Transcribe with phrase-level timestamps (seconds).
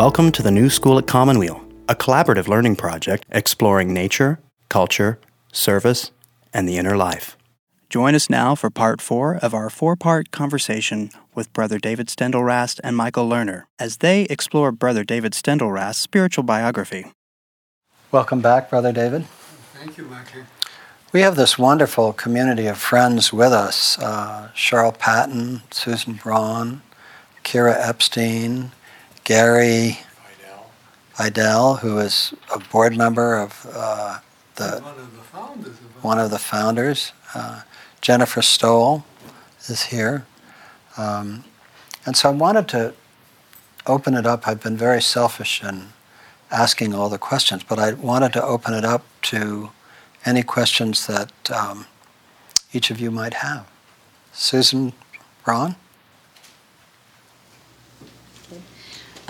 [0.00, 5.18] Welcome to the New School at Commonweal, a collaborative learning project exploring nature, culture,
[5.52, 6.10] service,
[6.54, 7.36] and the inner life.
[7.90, 12.80] Join us now for part four of our four part conversation with Brother David Steindl-Rast
[12.82, 17.12] and Michael Lerner as they explore Brother David Steindl-Rast's spiritual biography.
[18.10, 19.26] Welcome back, Brother David.
[19.74, 20.44] Thank you, Michael.
[21.12, 26.80] We have this wonderful community of friends with us uh, Cheryl Patton, Susan Braun,
[27.44, 28.72] Kira Epstein,
[29.30, 30.00] Gary
[31.14, 34.18] Idell, who is a board member of uh,
[34.56, 37.12] the One of the founders of one of the founders.
[37.32, 37.60] Uh,
[38.00, 39.04] Jennifer Stoll
[39.68, 40.26] is here.
[40.96, 41.44] Um,
[42.04, 42.92] and so I wanted to
[43.86, 44.48] open it up.
[44.48, 45.90] I've been very selfish in
[46.50, 49.70] asking all the questions, but I wanted to open it up to
[50.26, 51.86] any questions that um,
[52.72, 53.70] each of you might have.
[54.32, 54.92] Susan
[55.44, 55.76] Braun?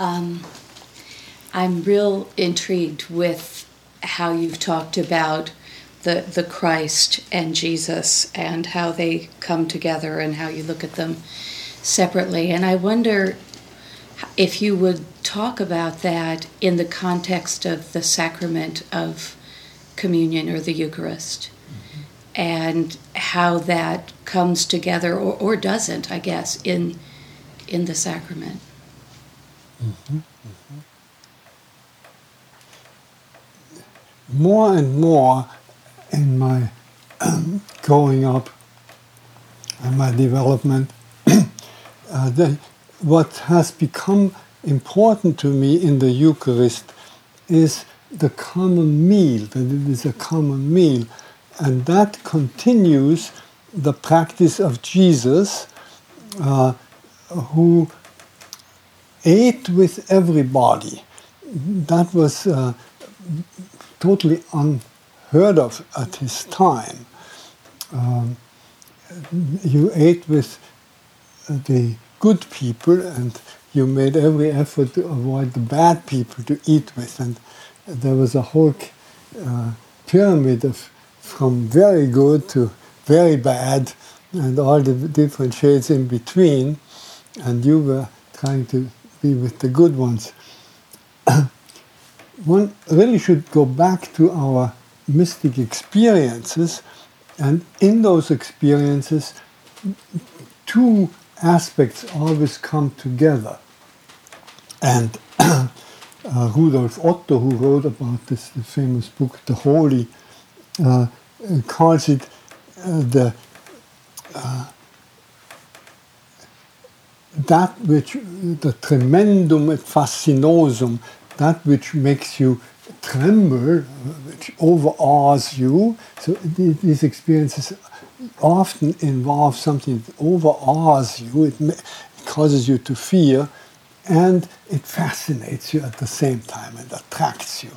[0.01, 0.43] Um,
[1.53, 3.69] I'm real intrigued with
[4.01, 5.51] how you've talked about
[6.01, 10.93] the the Christ and Jesus and how they come together and how you look at
[10.93, 11.17] them
[11.83, 12.49] separately.
[12.49, 13.37] And I wonder
[14.35, 19.35] if you would talk about that in the context of the sacrament of
[19.97, 21.51] communion or the Eucharist.
[22.33, 26.97] And how that comes together or, or doesn't, I guess, in
[27.67, 28.61] in the sacrament.
[34.33, 35.47] More and more
[36.11, 36.69] in my
[37.19, 38.49] um, growing up
[39.83, 40.91] and my development,
[41.27, 42.57] uh, the,
[43.01, 46.93] what has become important to me in the Eucharist
[47.47, 51.05] is the common meal, that it is a common meal.
[51.59, 53.31] And that continues
[53.73, 55.67] the practice of Jesus,
[56.39, 56.73] uh,
[57.29, 57.89] who
[59.25, 61.03] ate with everybody.
[61.53, 62.73] That was uh,
[63.99, 67.05] totally unheard of at his time.
[67.93, 68.37] Um,
[69.63, 70.59] you ate with
[71.49, 73.39] the good people and
[73.73, 77.19] you made every effort to avoid the bad people to eat with.
[77.19, 77.39] And
[77.87, 78.75] there was a whole
[79.39, 79.73] uh,
[80.07, 80.89] pyramid of
[81.21, 82.71] from very good to
[83.05, 83.93] very bad
[84.33, 86.79] and all the different shades in between.
[87.43, 88.89] And you were trying to
[89.21, 90.33] be with the good ones.
[92.45, 94.73] One really should go back to our
[95.07, 96.81] mystic experiences,
[97.37, 99.33] and in those experiences,
[100.65, 101.09] two
[101.41, 103.57] aspects always come together.
[104.81, 105.67] And uh,
[106.55, 110.07] Rudolf Otto, who wrote about this the famous book, The Holy,
[110.83, 111.07] uh,
[111.67, 112.27] calls it
[112.83, 113.33] uh, the
[117.35, 120.99] that which the tremendum et fascinosum,
[121.37, 122.59] that which makes you
[123.01, 123.81] tremble,
[124.27, 125.97] which overawes you.
[126.19, 127.73] So these experiences
[128.41, 131.45] often involve something that overawes you.
[131.45, 131.83] It
[132.25, 133.49] causes you to fear,
[134.09, 137.71] and it fascinates you at the same time and attracts you.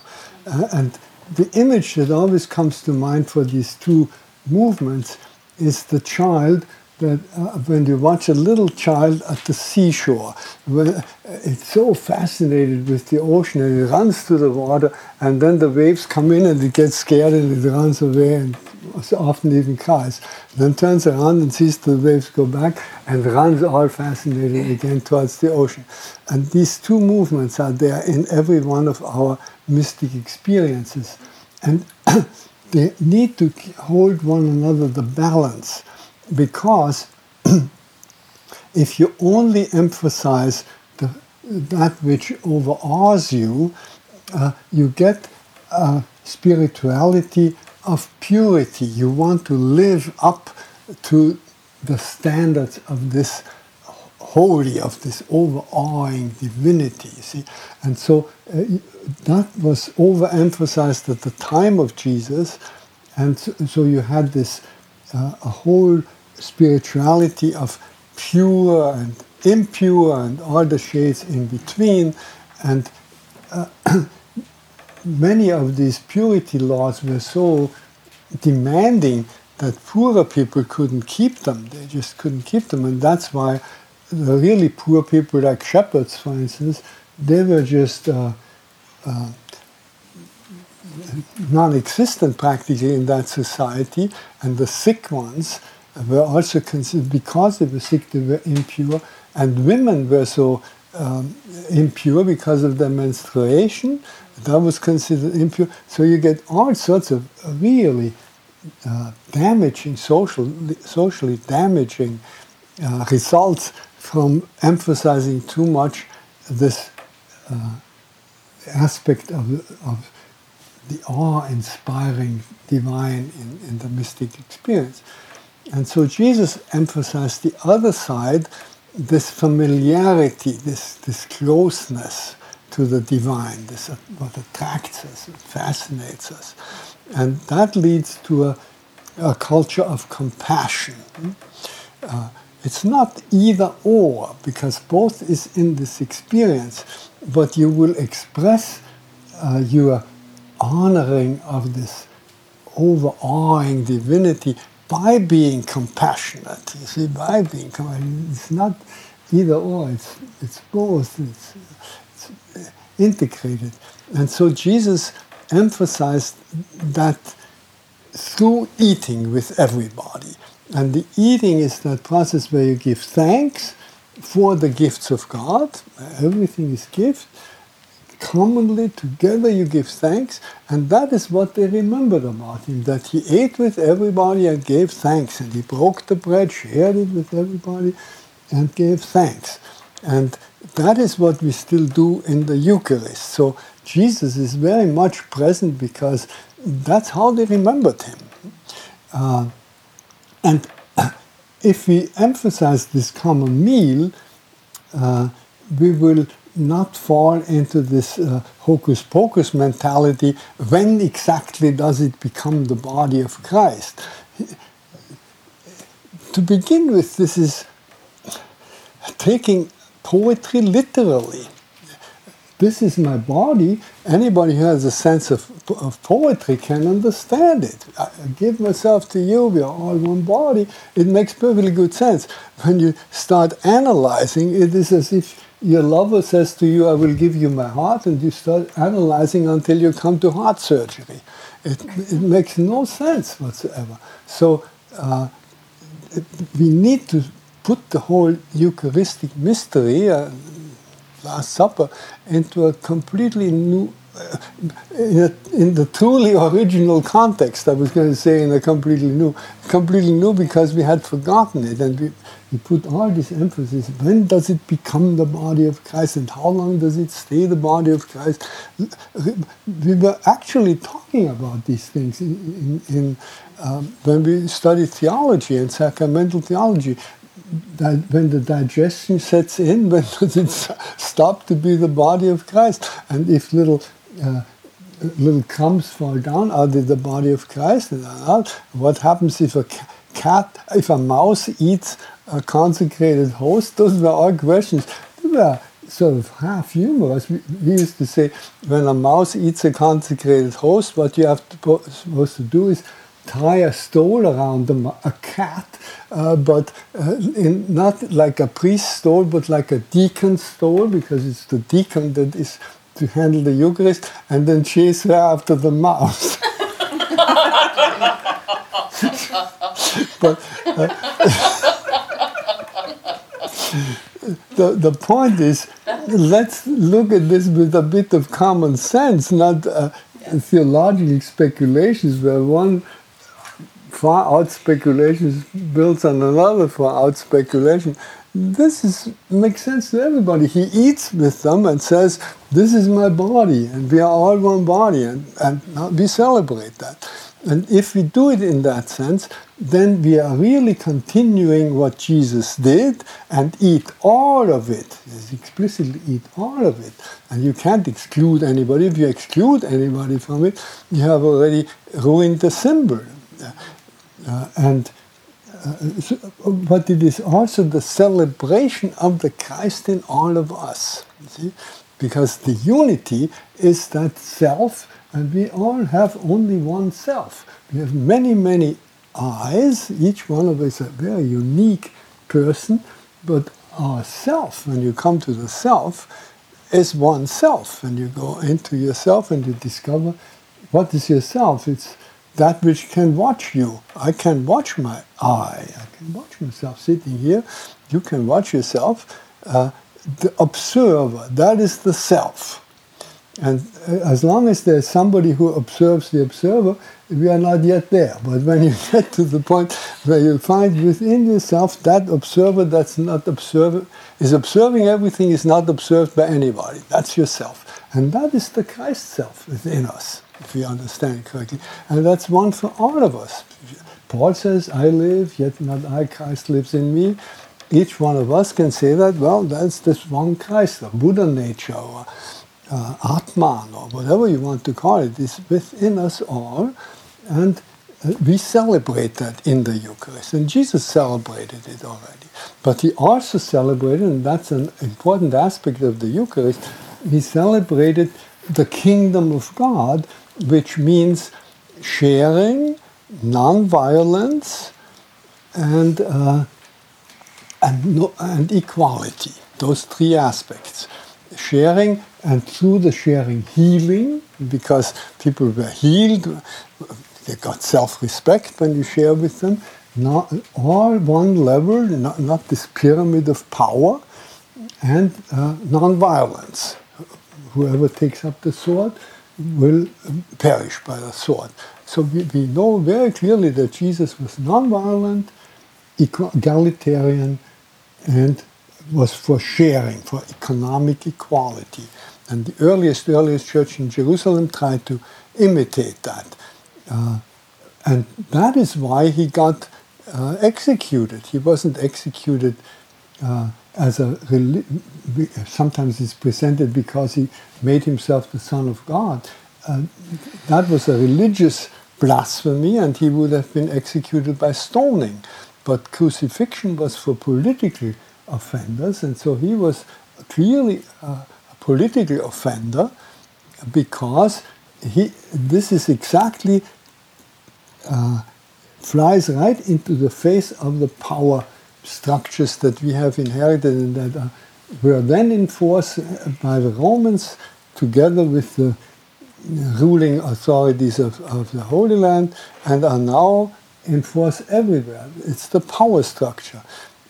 [0.47, 0.99] Uh, and
[1.37, 4.09] the image that always comes to mind for these two
[4.47, 5.17] movements
[5.59, 6.67] is the child
[6.99, 10.35] that uh, when you watch a little child at the seashore,
[10.71, 15.59] uh, it's so fascinated with the ocean and it runs to the water, and then
[15.59, 18.57] the waves come in and it gets scared and it runs away and
[19.13, 20.21] often even cries.
[20.57, 25.41] Then turns around and sees the waves go back and runs all fascinated again towards
[25.41, 25.85] the ocean.
[26.29, 31.19] And these two movements are there in every one of our mystic experiences.
[31.63, 31.85] And
[32.71, 35.83] they need to hold one another the balance
[36.35, 37.09] because
[38.75, 40.65] if you only emphasize
[40.99, 41.11] the,
[41.45, 43.75] that which overawes you,
[44.35, 45.29] uh, you get
[45.71, 48.85] a spirituality of purity.
[48.87, 50.51] You want to live up
[51.05, 51.39] to
[51.83, 53.43] the standards of this
[54.19, 57.11] holy, of this overawing divinity.
[57.11, 57.45] See,
[57.83, 58.65] and so uh,
[59.25, 62.59] that was overemphasized at the time of Jesus,
[63.17, 64.63] and so, so you had this
[65.13, 66.03] uh, a whole
[66.37, 67.79] spirituality of
[68.17, 72.15] pure and impure and all the shades in between.
[72.65, 72.91] And
[73.53, 73.67] uh,
[75.05, 77.71] many of these purity laws were so
[78.41, 79.27] demanding
[79.59, 81.67] that poorer people couldn't keep them.
[81.69, 82.85] They just couldn't keep them.
[82.85, 83.61] And that's why
[84.11, 86.83] the really poor people, like shepherds, for instance,
[87.19, 88.33] they were just uh,
[89.07, 89.31] uh,
[91.51, 94.11] non existent practically in that society.
[94.43, 95.61] And the sick ones,
[96.09, 99.01] were also considered, because they were sick, they were impure,
[99.35, 100.63] and women were so
[100.95, 101.35] um,
[101.71, 104.03] impure because of their menstruation.
[104.45, 105.69] That was considered impure.
[105.87, 107.29] So you get all sorts of
[107.63, 108.13] really
[108.87, 110.51] uh, damaging, social,
[110.81, 112.19] socially damaging
[112.83, 116.07] uh, results from emphasizing too much
[116.51, 116.91] this
[117.51, 117.71] uh,
[118.75, 120.11] aspect of, of
[120.89, 125.03] the awe-inspiring divine in, in the mystic experience.
[125.73, 128.49] And so Jesus emphasized the other side,
[128.95, 132.37] this familiarity, this, this closeness
[132.73, 133.89] to the divine, this
[134.19, 136.55] what attracts us, fascinates us.
[137.17, 138.59] And that leads to a,
[139.19, 140.97] a culture of compassion.
[142.03, 142.29] Uh,
[142.65, 148.81] it's not either or, because both is in this experience, but you will express
[149.37, 150.03] uh, your
[150.61, 152.07] honoring of this
[152.77, 154.57] overawing divinity
[154.95, 156.67] by being compassionate.
[156.81, 158.31] You see, by being compassionate.
[158.31, 158.75] It's not
[159.33, 160.11] either or, it's,
[160.41, 161.11] it's both.
[161.19, 161.55] It's,
[162.13, 162.25] it's
[162.57, 163.73] uh, integrated.
[164.17, 165.13] And so Jesus
[165.51, 166.35] emphasized
[166.99, 167.21] that
[168.13, 170.35] through eating with everybody.
[170.77, 173.75] And the eating is that process where you give thanks
[174.21, 175.69] for the gifts of God.
[176.23, 177.27] Everything is gift
[178.21, 183.25] commonly together you give thanks, and that is what they remembered about him that he
[183.29, 187.95] ate with everybody and gave thanks, and he broke the bread, shared it with everybody,
[188.51, 189.59] and gave thanks.
[190.03, 190.39] And
[190.77, 193.31] that is what we still do in the Eucharist.
[193.31, 196.29] So Jesus is very much present because
[196.65, 198.19] that's how they remembered him.
[199.13, 199.49] Uh,
[200.43, 200.67] and
[201.63, 204.13] if we emphasize this common meal,
[204.95, 205.29] uh,
[205.79, 210.37] we will not fall into this uh, hocus pocus mentality.
[210.71, 214.03] When exactly does it become the body of Christ?
[216.35, 217.67] To begin with, this is
[219.19, 219.71] taking
[220.05, 221.47] poetry literally.
[222.59, 223.81] This is my body.
[224.07, 227.85] Anybody who has a sense of, of poetry can understand it.
[227.99, 230.69] I give myself to you, we are all one body.
[230.95, 232.29] It makes perfectly good sense.
[232.63, 237.15] When you start analyzing, it is as if your lover says to you, I will
[237.15, 241.21] give you my heart, and you start analyzing until you come to heart surgery.
[241.65, 243.99] It, it makes no sense whatsoever.
[244.27, 244.65] So
[244.97, 245.29] uh,
[246.59, 247.25] we need to
[247.63, 250.31] put the whole Eucharistic mystery, uh,
[251.25, 251.89] Last Supper,
[252.29, 253.93] into a completely new
[254.97, 259.09] in, a, in, the truly original context, I was going to say in a completely
[259.09, 259.35] new,
[259.69, 262.13] completely new because we had forgotten it and we,
[262.53, 263.89] we put all this emphasis.
[264.01, 267.57] When does it become the body of Christ and how long does it stay the
[267.57, 268.49] body of Christ?
[268.77, 273.17] We were actually talking about these things in, in, in
[273.59, 276.97] um, when we studied theology and sacramental theology.
[277.79, 280.51] When the digestion sets in, when does it
[280.97, 282.91] stop to be the body of Christ?
[283.09, 283.83] And if little
[284.23, 284.43] uh,
[285.19, 287.93] little crumbs fall down out of the body of Christ.
[288.73, 289.67] What happens if a
[290.15, 291.97] cat, if a mouse eats
[292.27, 293.77] a consecrated host?
[293.77, 294.87] Those were all questions.
[295.23, 297.29] They were sort of half humorous.
[297.29, 298.31] We, used to say,
[298.67, 302.83] when a mouse eats a consecrated host, what you have to, supposed to do is
[303.27, 305.79] tie a stole around them, a cat,
[306.11, 311.27] uh, but uh, in, not like a priest stole, but like a deacon stole, because
[311.27, 312.59] it's the deacon that is
[312.95, 316.37] to handle the Eucharist and then chase her after the mouse.
[320.21, 320.89] but uh,
[324.57, 325.69] the, the point is,
[326.09, 329.91] let's look at this with a bit of common sense, not uh,
[330.41, 332.83] theological speculations where one
[333.95, 337.97] far out speculation builds on another far out speculation
[338.37, 340.49] this is, makes sense to everybody.
[340.49, 342.19] He eats with them and says,
[342.51, 347.09] This is my body, and we are all one body, and, and we celebrate that.
[347.47, 349.29] And if we do it in that sense,
[349.61, 354.99] then we are really continuing what Jesus did and eat all of it.
[355.33, 356.95] explicitly eat all of it.
[357.31, 358.87] And you can't exclude anybody.
[358.87, 360.61] If you exclude anybody from it,
[360.91, 363.01] you have already ruined the symbol.
[364.27, 364.91] Uh, and
[366.47, 371.07] but it is also the celebration of the Christ in all of us.
[371.29, 371.53] See?
[371.99, 377.47] Because the unity is that self, and we all have only one self.
[377.73, 378.77] We have many, many
[379.15, 379.91] eyes.
[379.91, 381.93] Each one of us is a very unique
[382.29, 382.81] person,
[383.25, 386.09] but our self, when you come to the self,
[386.73, 387.83] is one self.
[387.85, 390.15] And you go into yourself and you discover
[390.73, 391.69] what is yourself.
[391.69, 391.97] It's
[392.37, 393.81] that which can watch you.
[393.97, 395.67] I can watch my eye.
[395.77, 397.45] I can watch myself sitting here.
[397.91, 399.21] You can watch yourself.
[399.45, 399.71] Uh,
[400.21, 402.61] the observer, that is the self.
[403.41, 406.77] And uh, as long as there's somebody who observes the observer,
[407.11, 408.17] we are not yet there.
[408.25, 409.73] But when you get to the point
[410.05, 413.87] where you find within yourself that observer that's not observer
[414.21, 416.81] is observing everything is not observed by anybody.
[416.89, 417.83] That's yourself.
[417.93, 421.59] And that is the Christ self within us, if we understand correctly.
[421.89, 423.45] And that's one for all of us.
[424.09, 427.17] Paul says, I live, yet not I, Christ lives in me.
[427.71, 431.75] Each one of us can say that, well, that's this one Christ, or Buddha nature,
[431.75, 432.07] or
[432.71, 436.75] uh, Atman, or whatever you want to call it, is within us all.
[437.29, 437.61] And
[438.05, 440.35] uh, we celebrate that in the Eucharist.
[440.35, 442.29] And Jesus celebrated it already.
[442.63, 446.61] But he also celebrated, and that's an important aspect of the Eucharist,
[447.11, 448.13] he celebrated
[448.49, 450.07] the kingdom of God,
[450.47, 451.31] which means
[451.83, 452.77] sharing,
[453.23, 454.73] non-violence,
[455.55, 456.45] and uh,
[457.63, 459.33] and, no, and equality.
[459.59, 460.89] Those three aspects:
[461.37, 466.43] sharing, and through the sharing, healing, because people were healed.
[467.27, 469.63] They got self-respect when you share with them.
[469.97, 474.01] Not all one level, not, not this pyramid of power,
[474.83, 476.77] and uh, non-violence
[477.53, 478.93] whoever takes up the sword
[479.39, 479.89] will
[480.39, 481.51] perish by the sword.
[481.87, 485.31] So we, we know very clearly that Jesus was non-violent,
[485.99, 487.39] egalitarian,
[488.07, 488.43] and
[488.93, 491.85] was for sharing, for economic equality.
[492.29, 495.01] And the earliest, earliest church in Jerusalem tried to
[495.39, 496.37] imitate that.
[496.91, 497.19] Uh,
[497.85, 499.69] and that is why he got
[500.13, 501.27] uh, executed.
[501.27, 502.57] He wasn't executed
[503.23, 504.19] uh, as a
[505.47, 507.29] sometimes it's presented because he
[507.63, 509.29] made himself the son of God.
[509.69, 509.83] Uh,
[510.49, 515.25] that was a religious blasphemy, and he would have been executed by stoning.
[515.65, 517.95] But crucifixion was for political
[518.29, 519.85] offenders, and so he was
[520.29, 522.91] clearly a political offender
[523.73, 524.43] because
[524.83, 525.13] he.
[525.33, 526.63] This is exactly
[527.91, 528.23] uh,
[528.81, 531.45] flies right into the face of the power
[531.85, 534.31] structures that we have inherited and that are,
[534.83, 535.99] were then enforced
[536.43, 537.37] by the Romans
[537.75, 538.77] together with the
[539.79, 543.53] ruling authorities of, of the Holy Land and are now
[543.87, 545.09] enforced everywhere.
[545.19, 546.63] It's the power structure.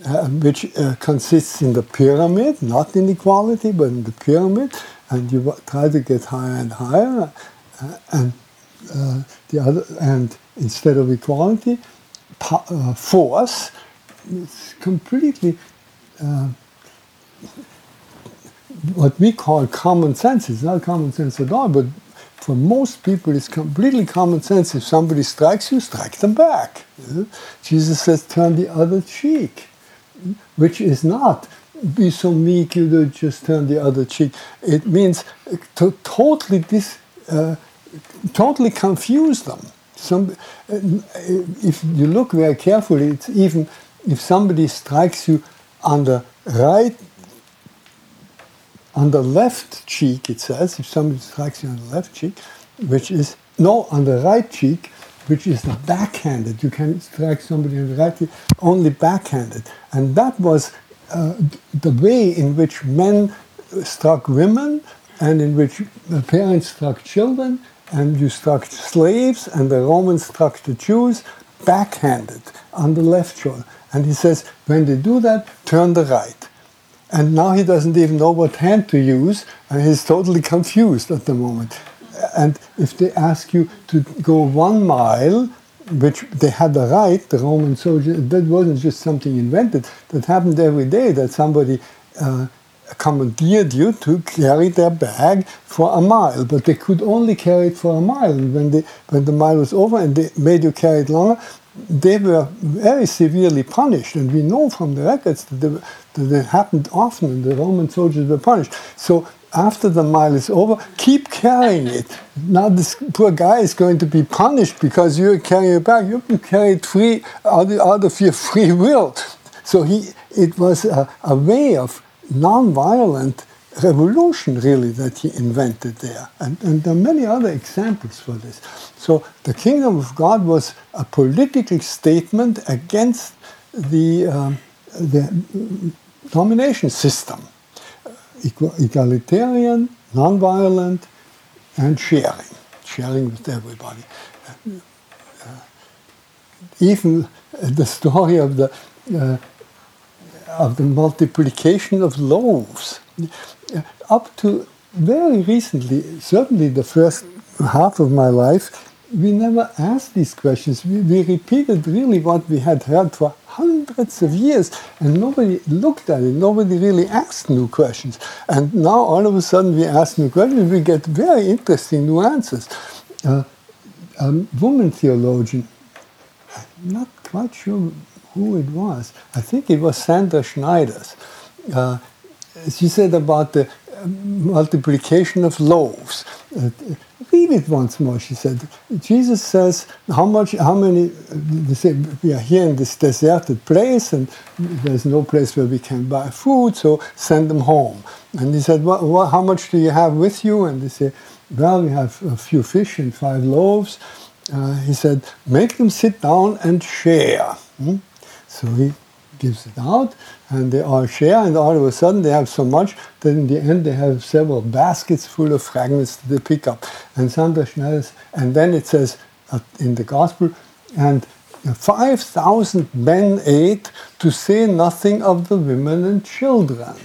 [0.05, 4.71] Uh, which uh, consists in the pyramid, not in equality, but in the pyramid,
[5.09, 7.33] and you try to get higher and higher,
[7.81, 8.33] uh, and
[8.93, 11.79] uh, the other, and instead of equality,
[12.51, 13.71] uh, force
[14.33, 15.59] it's completely
[16.23, 16.49] uh,
[18.95, 20.51] what we call common sense.
[20.51, 21.87] It's not common sense at all, but
[22.37, 24.75] for most people, it's completely common sense.
[24.75, 26.85] If somebody strikes you, strike them back.
[27.63, 29.69] Jesus says, turn the other cheek,
[30.57, 31.49] which is not
[31.95, 34.33] be so meek you don't just turn the other cheek.
[34.63, 35.25] It means
[35.77, 37.57] to totally dis, uh,
[38.33, 39.61] totally confuse them.
[39.97, 40.31] Some,
[40.73, 40.81] uh,
[41.63, 43.69] if you look very carefully, it's even
[44.09, 45.43] if somebody strikes you
[45.83, 46.97] on the right,
[48.95, 52.39] on the left cheek, it says, if somebody strikes you on the left cheek,
[52.87, 54.91] which is, no, on the right cheek,
[55.27, 56.63] which is backhanded.
[56.63, 58.29] You can strike somebody on the right cheek
[58.61, 59.65] only backhanded.
[59.93, 60.73] And that was
[61.11, 61.35] uh,
[61.73, 63.35] the way in which men
[63.83, 64.83] struck women
[65.21, 65.83] and in which
[66.27, 67.61] parents struck children
[67.93, 71.23] and you struck slaves and the Romans struck the Jews
[71.65, 72.43] backhanded
[72.73, 73.65] on the left shoulder.
[73.95, 76.49] And he says, when they do that, turn the right.
[77.13, 81.27] And now he doesn't even know what hand to use, and he's totally confused at
[81.27, 81.79] the moment.
[82.37, 85.49] And if they ask you to go one mile,
[85.93, 90.59] which they had the right, the Roman soldiers, that wasn't just something invented, that happened
[90.59, 91.79] every day, that somebody
[92.21, 92.49] uh,
[92.99, 97.77] commandeered you to carry their bag for a mile, but they could only carry it
[97.77, 98.33] for a mile.
[98.33, 101.41] And when, they, when the mile was over and they made you carry it longer,
[101.77, 105.69] they were very severely punished, and we know from the records that, they,
[106.15, 108.73] that it happened often, and the Roman soldiers were punished.
[108.97, 112.19] So after the mile is over, keep carrying it.
[112.37, 116.07] Now this poor guy is going to be punished because you're carrying it back.
[116.07, 119.15] You can carry it free out, out of your free will.
[119.65, 123.45] So he, it was a, a way of non-violent
[123.83, 126.29] revolution really that he invented there.
[126.41, 128.61] And, and, there are many other examples for this.
[128.97, 133.35] So the kingdom of God was a political statement against
[133.73, 134.59] the, um,
[134.93, 135.43] the
[136.31, 137.41] domination system.
[138.79, 141.07] egalitarian, non-violent,
[141.77, 142.55] and sharing.
[142.85, 144.05] Sharing with everybody.
[144.67, 145.49] Uh,
[146.81, 147.29] even
[147.61, 148.73] the story of the
[149.15, 149.37] uh,
[150.59, 153.01] of the multiplication of loaves.
[154.11, 157.25] Up to very recently, certainly the first
[157.59, 160.85] half of my life, we never asked these questions.
[160.85, 166.11] We, we repeated really what we had heard for hundreds of years, and nobody looked
[166.11, 166.35] at it.
[166.35, 168.19] Nobody really asked new questions.
[168.49, 172.21] And now all of a sudden we ask new questions, we get very interesting new
[172.21, 172.69] answers.
[173.25, 173.45] Uh,
[174.21, 175.69] a woman theologian,
[176.83, 177.93] not quite sure
[178.33, 179.13] who it was.
[179.35, 181.15] I think it was Sandra Schneiders.
[181.73, 181.99] Uh,
[182.71, 183.69] she said about the
[184.05, 186.25] multiplication of loaves.
[186.57, 186.71] Uh,
[187.33, 188.61] read it once more, she said.
[189.01, 191.93] Jesus says, how much, how many, they say,
[192.23, 196.31] we are here in this deserted place and there's no place where we can buy
[196.31, 198.03] food, so send them home.
[198.39, 200.65] And he said, how much do you have with you?
[200.65, 201.13] And they say,
[201.57, 203.99] well, we have a few fish and five loaves.
[204.53, 207.57] Uh, he said, make them sit down and share.
[207.79, 207.97] Hmm?
[208.49, 208.93] So he
[209.45, 210.11] gives it out
[210.49, 213.47] and they all share and all of a sudden they have so much that in
[213.53, 216.81] the end they have several baskets full of fragments that they pick up.
[217.17, 217.67] And Sandra
[218.41, 219.19] and then it says
[219.53, 220.51] uh, in the gospel,
[220.97, 221.27] and
[221.65, 226.97] 5,000 men ate to say nothing of the women and children.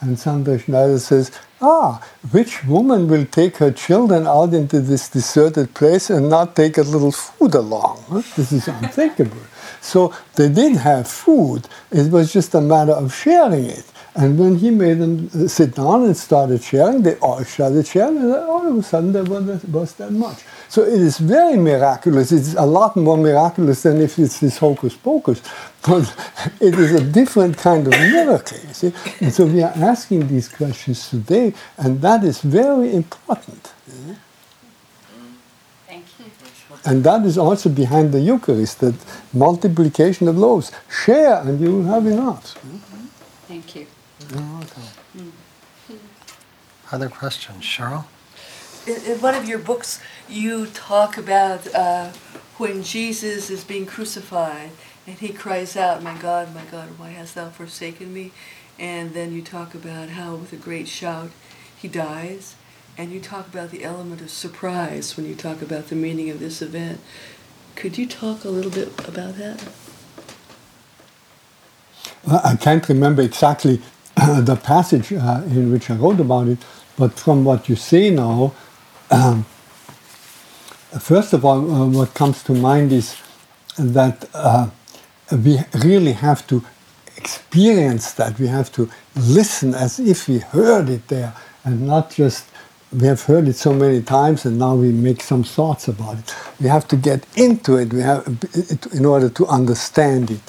[0.00, 1.30] And Sandra Schneider says,
[1.60, 6.78] ah, which woman will take her children out into this deserted place and not take
[6.78, 8.24] a little food along?
[8.36, 9.44] This is unthinkable.
[9.80, 11.66] So they did have food.
[11.90, 13.84] It was just a matter of sharing it.
[14.14, 18.34] And when he made them sit down and started sharing, they all started sharing, and
[18.34, 20.38] all of a sudden there was, that much.
[20.68, 22.32] So it is very miraculous.
[22.32, 25.40] It's a lot more miraculous than if it's this hocus pocus.
[25.86, 26.12] But
[26.60, 28.92] it is a different kind of miracle, see.
[29.20, 33.72] And so we are asking these questions today, and that is very important.
[36.84, 38.94] And that is also behind the Eucharist, that
[39.32, 40.72] multiplication of loaves.
[40.88, 42.54] Share and you will have enough.
[43.46, 43.86] Thank you.
[44.20, 44.66] Mm.
[46.92, 47.64] Other questions?
[47.64, 48.04] Cheryl?
[48.86, 52.12] In, in, one of your books, you talk about uh,
[52.56, 54.70] when Jesus is being crucified
[55.06, 58.32] and he cries out, My God, my God, why hast thou forsaken me?
[58.78, 61.30] And then you talk about how, with a great shout,
[61.76, 62.56] he dies
[62.96, 66.40] and you talk about the element of surprise when you talk about the meaning of
[66.40, 67.00] this event.
[67.76, 69.68] Could you talk a little bit about that?
[72.26, 73.80] I can't remember exactly
[74.16, 76.58] the passage uh, in which I wrote about it,
[76.96, 78.52] but from what you say now,
[79.10, 79.44] um,
[81.00, 83.16] first of all, uh, what comes to mind is
[83.78, 84.68] that uh,
[85.32, 86.62] we really have to
[87.16, 88.38] experience that.
[88.38, 92.49] We have to listen as if we heard it there and not just
[92.92, 96.34] we have heard it so many times and now we make some thoughts about it.
[96.60, 98.26] We have to get into it we have,
[98.92, 100.40] in order to understand it.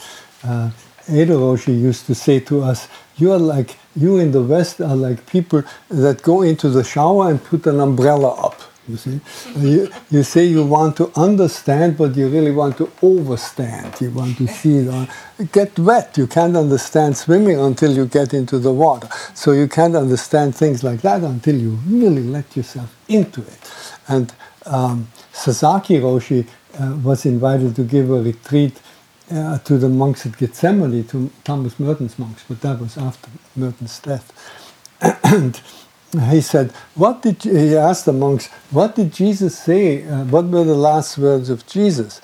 [0.44, 0.72] Uh,
[1.08, 4.96] Eido Roshi used to say to us, you are like, you in the West are
[4.96, 8.62] like people that go into the shower and put an umbrella up.
[8.88, 9.22] You see,
[9.58, 14.02] you, you say you want to understand, but you really want to overstand.
[14.02, 14.90] You want to see it.
[14.90, 15.08] on,
[15.54, 16.18] Get wet.
[16.18, 19.08] You can't understand swimming until you get into the water.
[19.36, 23.60] So you can't understand things like that until you really let yourself into it.
[24.08, 24.34] And
[24.66, 26.48] um, Sasaki Roshi
[26.80, 28.82] uh, was invited to give a retreat
[29.32, 34.00] uh, to the monks at Gethsemani, to Thomas Merton's monks, but that was after Merton's
[34.00, 34.34] death.
[35.24, 35.60] and
[36.32, 38.48] he said, "What did he asked the monks?
[38.72, 40.06] What did Jesus say?
[40.08, 42.22] Uh, what were the last words of Jesus?"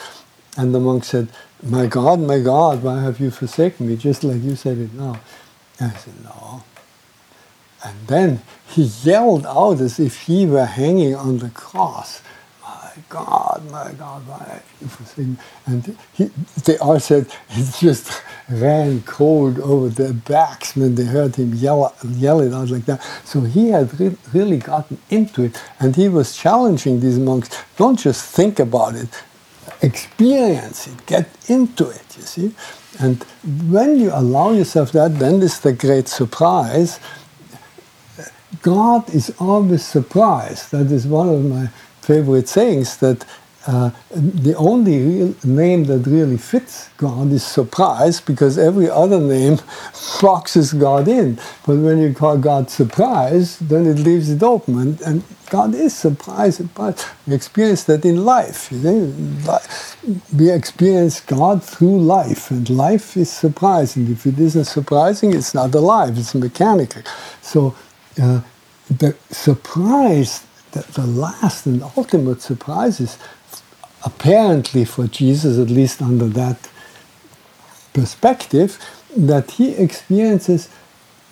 [0.57, 1.29] And the monk said,
[1.63, 5.19] "My God, my God, why have you forsaken me?" Just like you said it now.
[5.79, 6.63] And I said, "No."
[7.83, 12.21] And then he yelled out as if he were hanging on the cross.
[12.63, 15.39] My God, my God, why have you forsaken?
[15.65, 16.31] And he,
[16.65, 21.93] they all said "It's just ran cold over their backs when they heard him yell,
[22.05, 23.03] yell it out like that.
[23.25, 27.49] So he had re- really gotten into it, and he was challenging these monks.
[27.75, 29.09] Don't just think about it,
[29.81, 32.05] experience it, get into it.
[32.17, 32.55] You see,
[32.99, 33.21] and
[33.69, 36.99] when you allow yourself that, then is the great surprise.
[38.61, 40.71] God is always surprised.
[40.71, 41.67] That is one of my
[42.01, 43.25] favorite sayings that
[43.67, 49.57] uh, the only real name that really fits God is surprise because every other name
[50.21, 51.35] boxes God in.
[51.65, 54.79] But when you call God surprise, then it leaves it open.
[54.79, 56.59] And, and God is surprise.
[56.59, 58.71] But We experience that in life.
[58.71, 59.13] You?
[60.33, 64.09] We experience God through life, and life is surprising.
[64.09, 67.01] If it isn't surprising, it's not alive, it's mechanical.
[67.41, 67.75] So
[68.21, 68.41] uh,
[68.89, 73.17] the surprise the, the last and ultimate surprise is
[74.07, 76.59] apparently for Jesus, at least under that
[77.93, 78.79] perspective,
[79.15, 80.69] that he experiences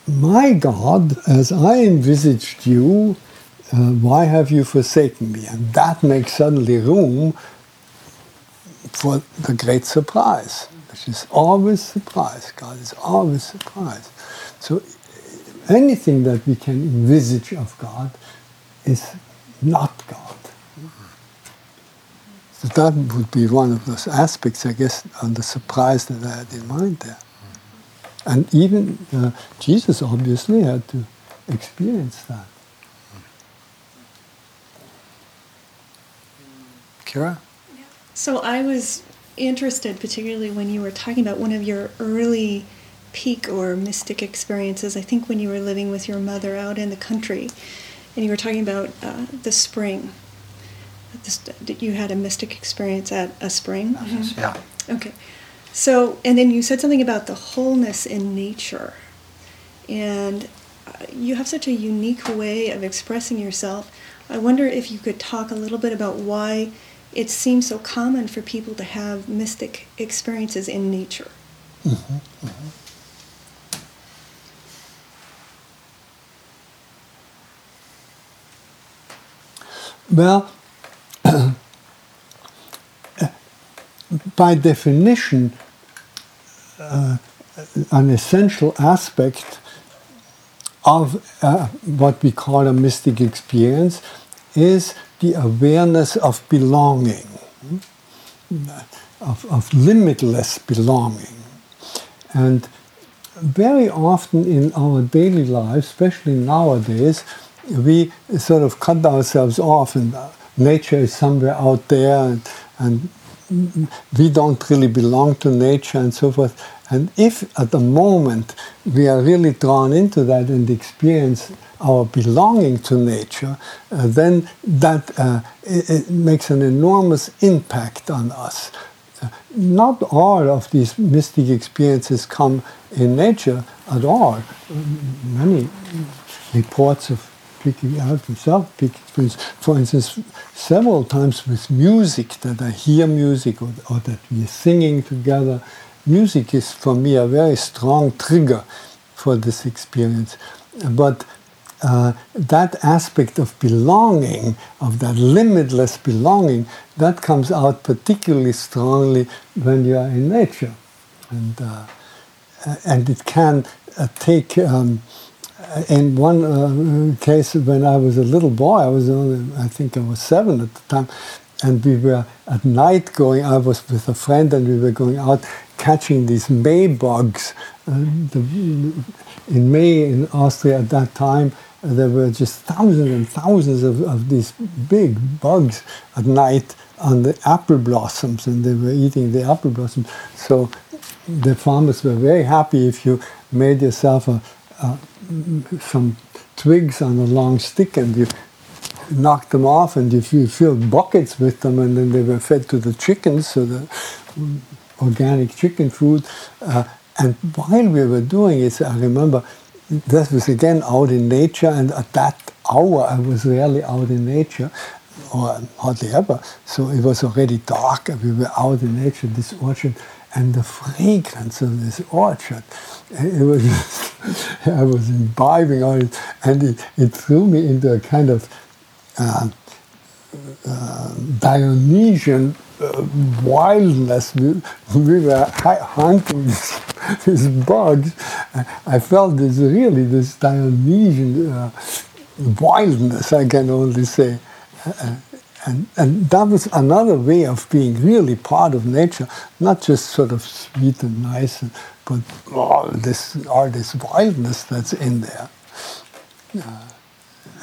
[0.07, 3.15] my God as I envisaged you.
[3.73, 5.45] Uh, why have you forsaken me?
[5.47, 7.33] And that makes suddenly room
[9.01, 12.51] for the great surprise, which is always surprise.
[12.55, 14.09] God is always surprise.
[14.59, 14.83] So
[15.69, 18.11] anything that we can envisage of God
[18.85, 19.15] is
[19.61, 20.34] not God.
[22.73, 26.53] That would be one of those aspects, I guess, on the surprise that I had
[26.53, 27.19] in mind there.
[28.25, 31.03] And even uh, Jesus obviously had to
[31.47, 32.45] experience that.
[37.05, 37.37] Kira?
[38.15, 39.03] So I was
[39.37, 42.65] interested, particularly when you were talking about one of your early
[43.13, 44.97] peak or mystic experiences.
[44.97, 47.49] I think when you were living with your mother out in the country,
[48.15, 50.11] and you were talking about uh, the spring.
[51.79, 53.95] You had a mystic experience at a spring.
[53.95, 54.39] Mm-hmm.
[54.39, 54.95] Yeah.
[54.95, 55.13] Okay.
[55.73, 58.93] So, and then you said something about the wholeness in nature,
[59.89, 60.47] and
[60.87, 63.91] uh, you have such a unique way of expressing yourself.
[64.29, 66.71] I wonder if you could talk a little bit about why
[67.13, 71.31] it seems so common for people to have mystic experiences in nature.
[71.83, 72.67] Mm-hmm, mm-hmm.
[80.15, 80.51] Well,
[84.35, 85.53] by definition,
[86.79, 87.17] uh,
[87.91, 89.59] an essential aspect
[90.85, 91.67] of uh,
[91.97, 94.01] what we call a mystic experience
[94.55, 97.27] is the awareness of belonging,
[99.21, 101.43] of, of limitless belonging.
[102.33, 102.67] And
[103.35, 107.23] very often in our daily lives, especially nowadays,
[107.69, 110.15] we sort of cut ourselves off, and
[110.57, 112.41] nature is somewhere out there, and,
[112.79, 113.09] and
[114.17, 116.61] we don't really belong to nature and so forth.
[116.89, 122.79] And if at the moment we are really drawn into that and experience our belonging
[122.79, 123.57] to nature,
[123.91, 128.71] uh, then that uh, it, it, makes an enormous impact on us.
[129.55, 132.63] Not all of these mystic experiences come
[132.95, 134.41] in nature at all.
[135.23, 135.67] Many
[136.53, 137.34] reports of
[137.65, 138.71] speaking out himself,
[139.59, 140.19] for instance,
[140.53, 145.61] several times with music, that I hear music or, or that we are singing together.
[146.05, 148.63] Music is for me a very strong trigger
[149.15, 150.37] for this experience.
[150.91, 151.25] But
[151.81, 159.27] uh, that aspect of belonging, of that limitless belonging, that comes out particularly strongly
[159.63, 160.75] when you are in nature.
[161.31, 161.87] And, uh,
[162.85, 163.65] and it can
[163.97, 165.01] uh, take um,
[165.89, 169.97] in one uh, case, when I was a little boy, I was only, I think
[169.97, 171.07] I was seven at the time,
[171.63, 173.43] and we were at night going.
[173.45, 175.45] I was with a friend, and we were going out
[175.77, 177.53] catching these May bugs.
[177.87, 177.99] Uh,
[178.31, 178.93] the,
[179.47, 181.51] in May in Austria at that time,
[181.81, 184.51] there were just thousands and thousands of, of these
[184.89, 185.83] big bugs
[186.15, 190.09] at night on the apple blossoms, and they were eating the apple blossoms.
[190.35, 190.69] So
[191.27, 193.19] the farmers were very happy if you
[193.51, 194.41] made yourself a,
[194.81, 194.97] a
[195.79, 196.17] some
[196.55, 198.27] twigs on a long stick and you
[199.11, 202.77] knocked them off and you filled buckets with them and then they were fed to
[202.77, 203.87] the chickens, so the
[205.01, 206.25] organic chicken food.
[206.61, 206.83] Uh,
[207.17, 209.43] and while we were doing it, I remember
[209.89, 214.25] that was again out in nature and at that hour I was rarely out in
[214.25, 214.71] nature
[215.33, 216.41] or hardly ever.
[216.65, 219.95] So it was already dark and we were out in nature, this orchard,
[220.33, 222.63] and the fragrance of this orchard.
[223.11, 223.63] It was
[224.65, 228.49] I was imbibing on it, and it, it threw me into a kind of
[229.17, 229.49] uh,
[230.67, 233.05] uh, Dionysian uh,
[233.43, 234.35] wildness.
[234.35, 234.61] We,
[234.95, 236.79] we, were hunting these,
[237.25, 238.13] these bugs.
[238.85, 241.71] I felt this really this Dionysian uh,
[242.59, 243.31] wildness.
[243.31, 244.39] I can only say.
[245.65, 249.27] And, and that was another way of being really part of nature,
[249.59, 251.63] not just sort of sweet and nice,
[252.05, 252.19] but
[252.51, 255.49] oh, this, all this wildness that's in there.
[256.59, 256.87] Uh,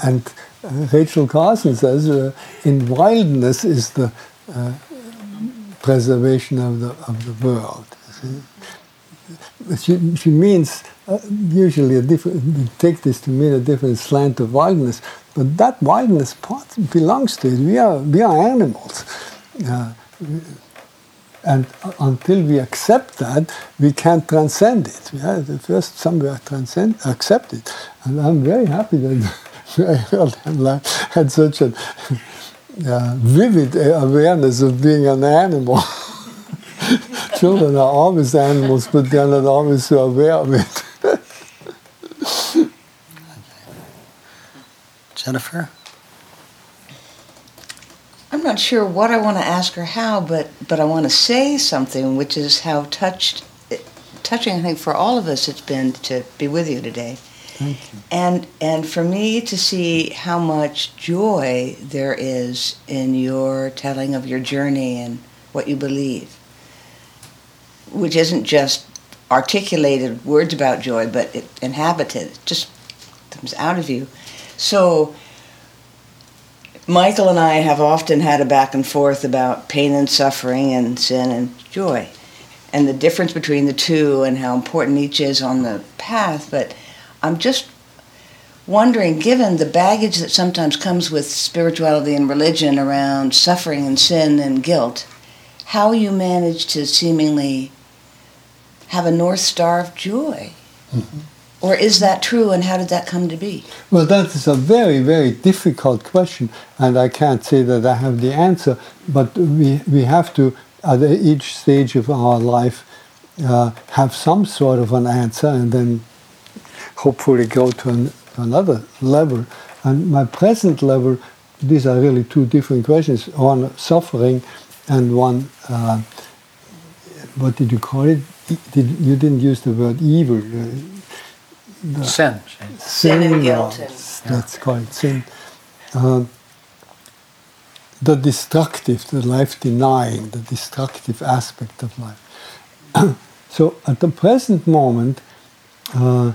[0.02, 0.32] and
[0.64, 2.32] uh, Rachel Carson says, uh,
[2.64, 4.12] in wildness is the
[4.52, 4.72] uh,
[5.80, 7.86] preservation of the, of the world.
[9.78, 14.52] She, she means uh, usually a different, take this to mean a different slant of
[14.52, 15.00] wildness,
[15.34, 17.58] but that wildness part belongs to it.
[17.58, 19.04] We are, we are animals.
[19.66, 19.94] Uh,
[21.44, 21.66] and
[21.98, 25.10] until we accept that, we can't transcend it.
[25.12, 27.72] We have to first somewhere transcend, accept it.
[28.04, 29.34] And I'm very happy that
[31.16, 31.72] I had such a
[32.86, 35.80] uh, vivid awareness of being an animal.
[37.38, 40.84] Children are always animals, but they're not always so aware of it.
[45.24, 45.68] Jennifer?
[48.32, 51.10] I'm not sure what I want to ask or how, but but I want to
[51.10, 53.44] say something, which is how touched,
[54.22, 57.18] touching I think for all of us it's been to be with you today,
[57.60, 57.76] you.
[58.10, 64.26] and and for me to see how much joy there is in your telling of
[64.26, 65.18] your journey and
[65.52, 66.34] what you believe,
[67.92, 68.86] which isn't just
[69.30, 72.68] articulated words about joy, but it inhabited, it just
[73.30, 74.08] comes out of you.
[74.62, 75.14] So
[76.86, 80.98] Michael and I have often had a back and forth about pain and suffering and
[80.98, 82.08] sin and joy
[82.72, 86.48] and the difference between the two and how important each is on the path.
[86.50, 86.76] But
[87.22, 87.68] I'm just
[88.66, 94.38] wondering, given the baggage that sometimes comes with spirituality and religion around suffering and sin
[94.38, 95.08] and guilt,
[95.66, 97.72] how you manage to seemingly
[98.88, 100.52] have a North Star of joy.
[100.94, 101.18] Mm-hmm.
[101.62, 103.64] Or is that true, and how did that come to be?
[103.90, 108.20] Well, that is a very, very difficult question, and I can't say that I have
[108.20, 108.76] the answer,
[109.08, 112.84] but we, we have to, at each stage of our life,
[113.44, 116.00] uh, have some sort of an answer and then
[116.96, 119.46] hopefully go to an, another level.
[119.84, 121.18] And my present level,
[121.62, 124.42] these are really two different questions one suffering
[124.88, 126.02] and one, uh,
[127.36, 128.20] what did you call it?
[128.72, 130.42] Did, you didn't use the word evil.
[131.82, 132.40] The sin.
[132.46, 133.80] Sin, sin and guilt.
[134.26, 135.24] That's called sin.
[135.92, 136.24] Uh,
[138.00, 142.20] the destructive, the life denying, the destructive aspect of life.
[143.48, 145.20] so at the present moment,
[145.94, 146.32] uh,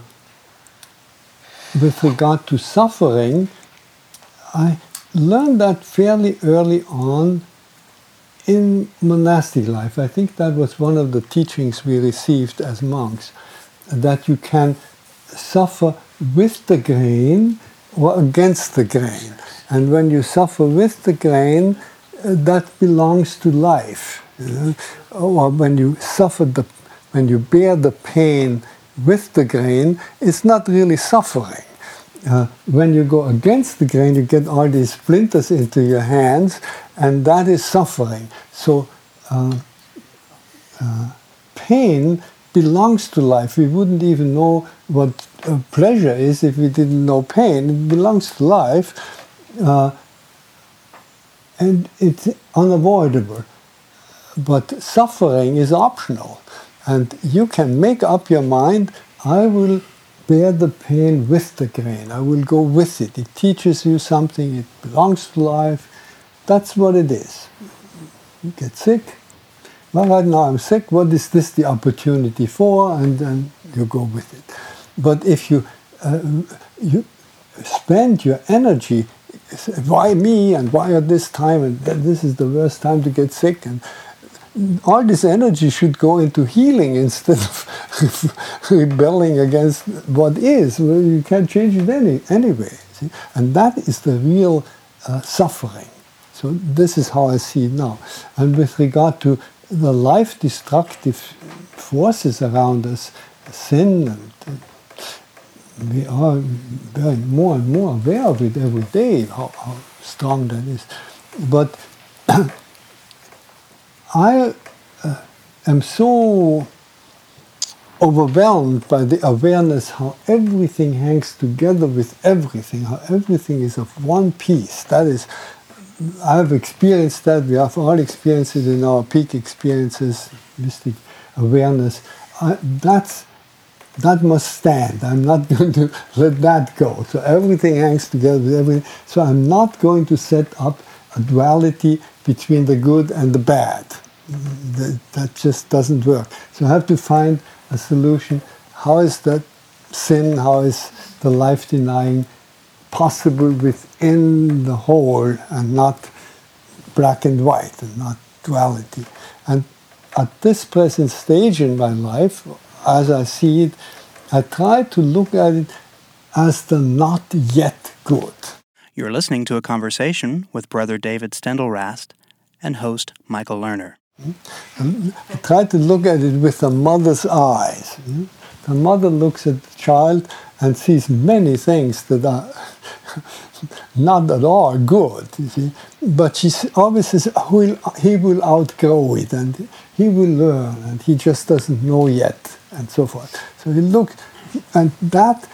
[1.82, 3.50] with regard to suffering,
[4.54, 4.78] I
[5.14, 7.42] learned that fairly early on
[8.46, 10.00] in monastic life.
[10.00, 13.32] I think that was one of the teachings we received as monks,
[13.88, 14.76] that you can
[15.28, 15.96] suffer
[16.36, 17.60] with the grain
[17.96, 19.34] or against the grain.
[19.70, 21.76] And when you suffer with the grain,
[22.24, 24.24] uh, that belongs to life.
[24.40, 24.76] You know?
[25.12, 26.66] Or when you suffer the,
[27.12, 28.64] when you bear the pain
[29.06, 31.64] with the grain, it's not really suffering.
[32.28, 36.60] Uh, when you go against the grain, you get all these splinters into your hands,
[36.98, 38.28] and that is suffering.
[38.52, 38.88] So,
[39.30, 39.58] uh,
[40.82, 41.12] uh,
[41.56, 42.24] pain
[42.62, 43.58] belongs to life.
[43.58, 47.70] We wouldn't even know what uh, pleasure is if we didn't know pain.
[47.70, 48.90] It belongs to life,
[49.62, 49.92] uh,
[51.60, 53.44] and it's unavoidable.
[54.52, 56.42] But suffering is optional,
[56.86, 58.92] and you can make up your mind.
[59.26, 59.82] I will
[60.28, 62.12] bear the pain with the grain.
[62.12, 63.18] I will go with it.
[63.18, 64.50] It teaches you something.
[64.62, 65.84] It belongs to life.
[66.46, 67.48] That's what it is.
[68.44, 69.04] You get sick.
[69.94, 70.92] Well, right now I'm sick.
[70.92, 72.94] What is this the opportunity for?
[73.00, 74.56] And then you go with it.
[74.98, 75.66] But if you
[76.04, 76.20] uh,
[76.82, 77.06] you
[77.64, 79.06] spend your energy,
[79.86, 83.32] why me and why at this time and this is the worst time to get
[83.32, 83.82] sick and
[84.86, 90.80] all this energy should go into healing instead of rebelling against what is.
[90.80, 92.72] Well, you can't change it any, anyway.
[92.94, 93.10] See?
[93.36, 94.66] And that is the real
[95.08, 95.88] uh, suffering.
[96.34, 98.00] So this is how I see it now.
[98.36, 103.12] And with regard to the life destructive forces around us,
[103.72, 104.18] and
[105.92, 110.68] we are very more and more aware of it every day, how, how strong that
[110.68, 110.86] is.
[111.50, 111.80] But
[114.16, 114.54] I
[115.04, 115.22] uh,
[115.68, 116.68] am so
[118.02, 124.32] overwhelmed by the awareness how everything hangs together with everything, how everything is of one
[124.32, 124.84] piece.
[124.86, 125.28] That is,
[126.24, 130.94] I've experienced that, we have all experienced it in our peak experiences, mystic
[131.36, 132.02] awareness.
[132.40, 133.26] I, that's
[134.00, 135.04] that must stand.
[135.04, 137.04] I'm not going to let that go.
[137.10, 138.92] So everything hangs together with everything.
[139.06, 140.80] So I'm not going to set up
[141.16, 143.86] a duality between the good and the bad.
[144.30, 146.28] That, that just doesn't work.
[146.52, 147.40] So I have to find
[147.72, 148.42] a solution.
[148.74, 149.42] How is that
[149.92, 152.26] sin, how is the life denying
[152.98, 156.10] possible within the whole and not
[156.96, 159.06] black and white and not duality?
[159.46, 159.64] And
[160.18, 162.48] at this present stage in my life,
[162.88, 163.74] as I see it,
[164.32, 165.70] I try to look at it
[166.36, 168.40] as the not yet good.
[168.96, 172.16] You're listening to a conversation with Brother David Steindl-Rast
[172.64, 173.94] and host Michael Lerner.
[174.78, 175.10] Hmm?
[175.30, 177.94] I try to look at it with a mother's eyes.
[177.94, 178.24] Hmm?
[178.68, 180.28] The mother looks at the child
[180.60, 182.52] and sees many things that are
[183.96, 185.72] not at all good, you see.
[186.02, 187.30] But she always says
[188.00, 192.90] he will outgrow it and he will learn and he just doesn't know yet and
[192.90, 193.42] so forth.
[193.60, 194.14] So he look,
[194.74, 195.48] and that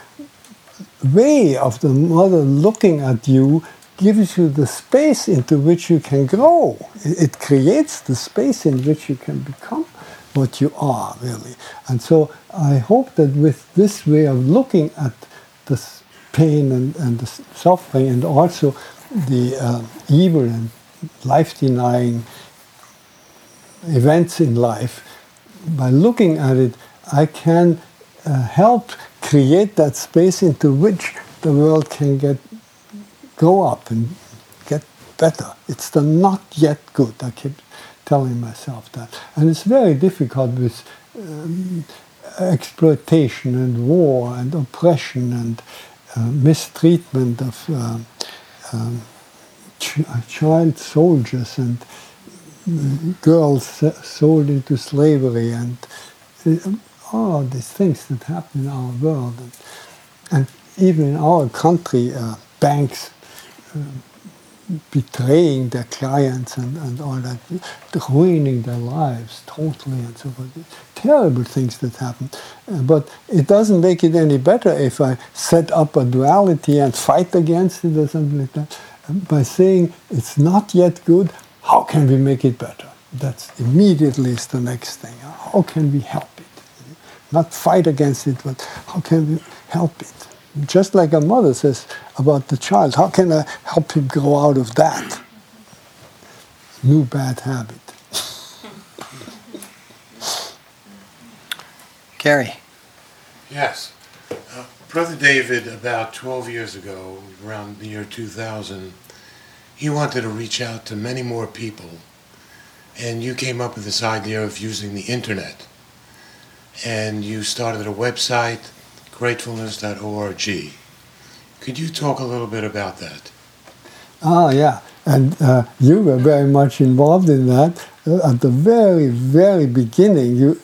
[1.13, 3.63] way of the mother looking at you
[3.97, 6.77] gives you the space into which you can grow.
[7.05, 9.85] It creates the space in which you can become
[10.35, 11.55] what you are, really.
[11.87, 15.13] And so I hope that with this way of looking at
[15.65, 15.81] the
[16.31, 18.75] pain and, and the suffering and also
[19.11, 20.69] the uh, evil and
[21.23, 22.23] life denying
[23.83, 25.07] events in life,
[25.77, 26.75] by looking at it,
[27.11, 27.81] I can
[28.25, 28.91] uh, help
[29.21, 32.37] create that space into which the world can get
[33.35, 34.09] go up and
[34.67, 34.83] get
[35.17, 35.53] better.
[35.67, 37.15] It's the not yet good.
[37.21, 37.53] I keep
[38.05, 40.83] telling myself that, and it's very difficult with
[41.17, 41.85] um,
[42.39, 45.61] exploitation and war and oppression and
[46.15, 47.97] uh, mistreatment of uh,
[48.73, 49.01] um,
[49.79, 51.77] ch child soldiers and
[52.67, 55.77] uh, girls sold into slavery and
[56.45, 56.57] uh,
[57.11, 59.35] all these things that happen in our world.
[59.39, 59.51] And,
[60.31, 63.11] and even in our country, uh, banks
[63.75, 63.79] uh,
[64.91, 67.37] betraying their clients and, and all that,
[68.09, 70.91] ruining their lives totally and so forth.
[70.95, 72.29] Terrible things that happen.
[72.71, 76.95] Uh, but it doesn't make it any better if I set up a duality and
[76.95, 78.79] fight against it or something like that.
[79.09, 81.31] Uh, by saying it's not yet good,
[81.63, 82.89] how can we make it better?
[83.13, 85.15] That's immediately is the next thing.
[85.19, 86.43] How can we help it?
[87.31, 90.32] Not fight against it, but how can we help it?
[90.61, 91.87] Just like a mother says
[92.17, 95.21] about the child, how can I help him grow out of that
[96.83, 97.79] new bad habit?
[102.19, 102.53] Gary.
[103.49, 103.93] Yes.
[104.31, 108.93] Uh, Brother David, about 12 years ago, around the year 2000,
[109.75, 111.89] he wanted to reach out to many more people.
[112.99, 115.65] And you came up with this idea of using the internet.
[116.85, 118.69] And you started a website
[119.13, 120.73] gratefulness.org.
[121.59, 123.31] Could you talk a little bit about that?
[124.21, 124.81] Ah, yeah.
[125.05, 127.85] And uh, you were very much involved in that.
[128.07, 130.55] Uh, at the very, very beginning, you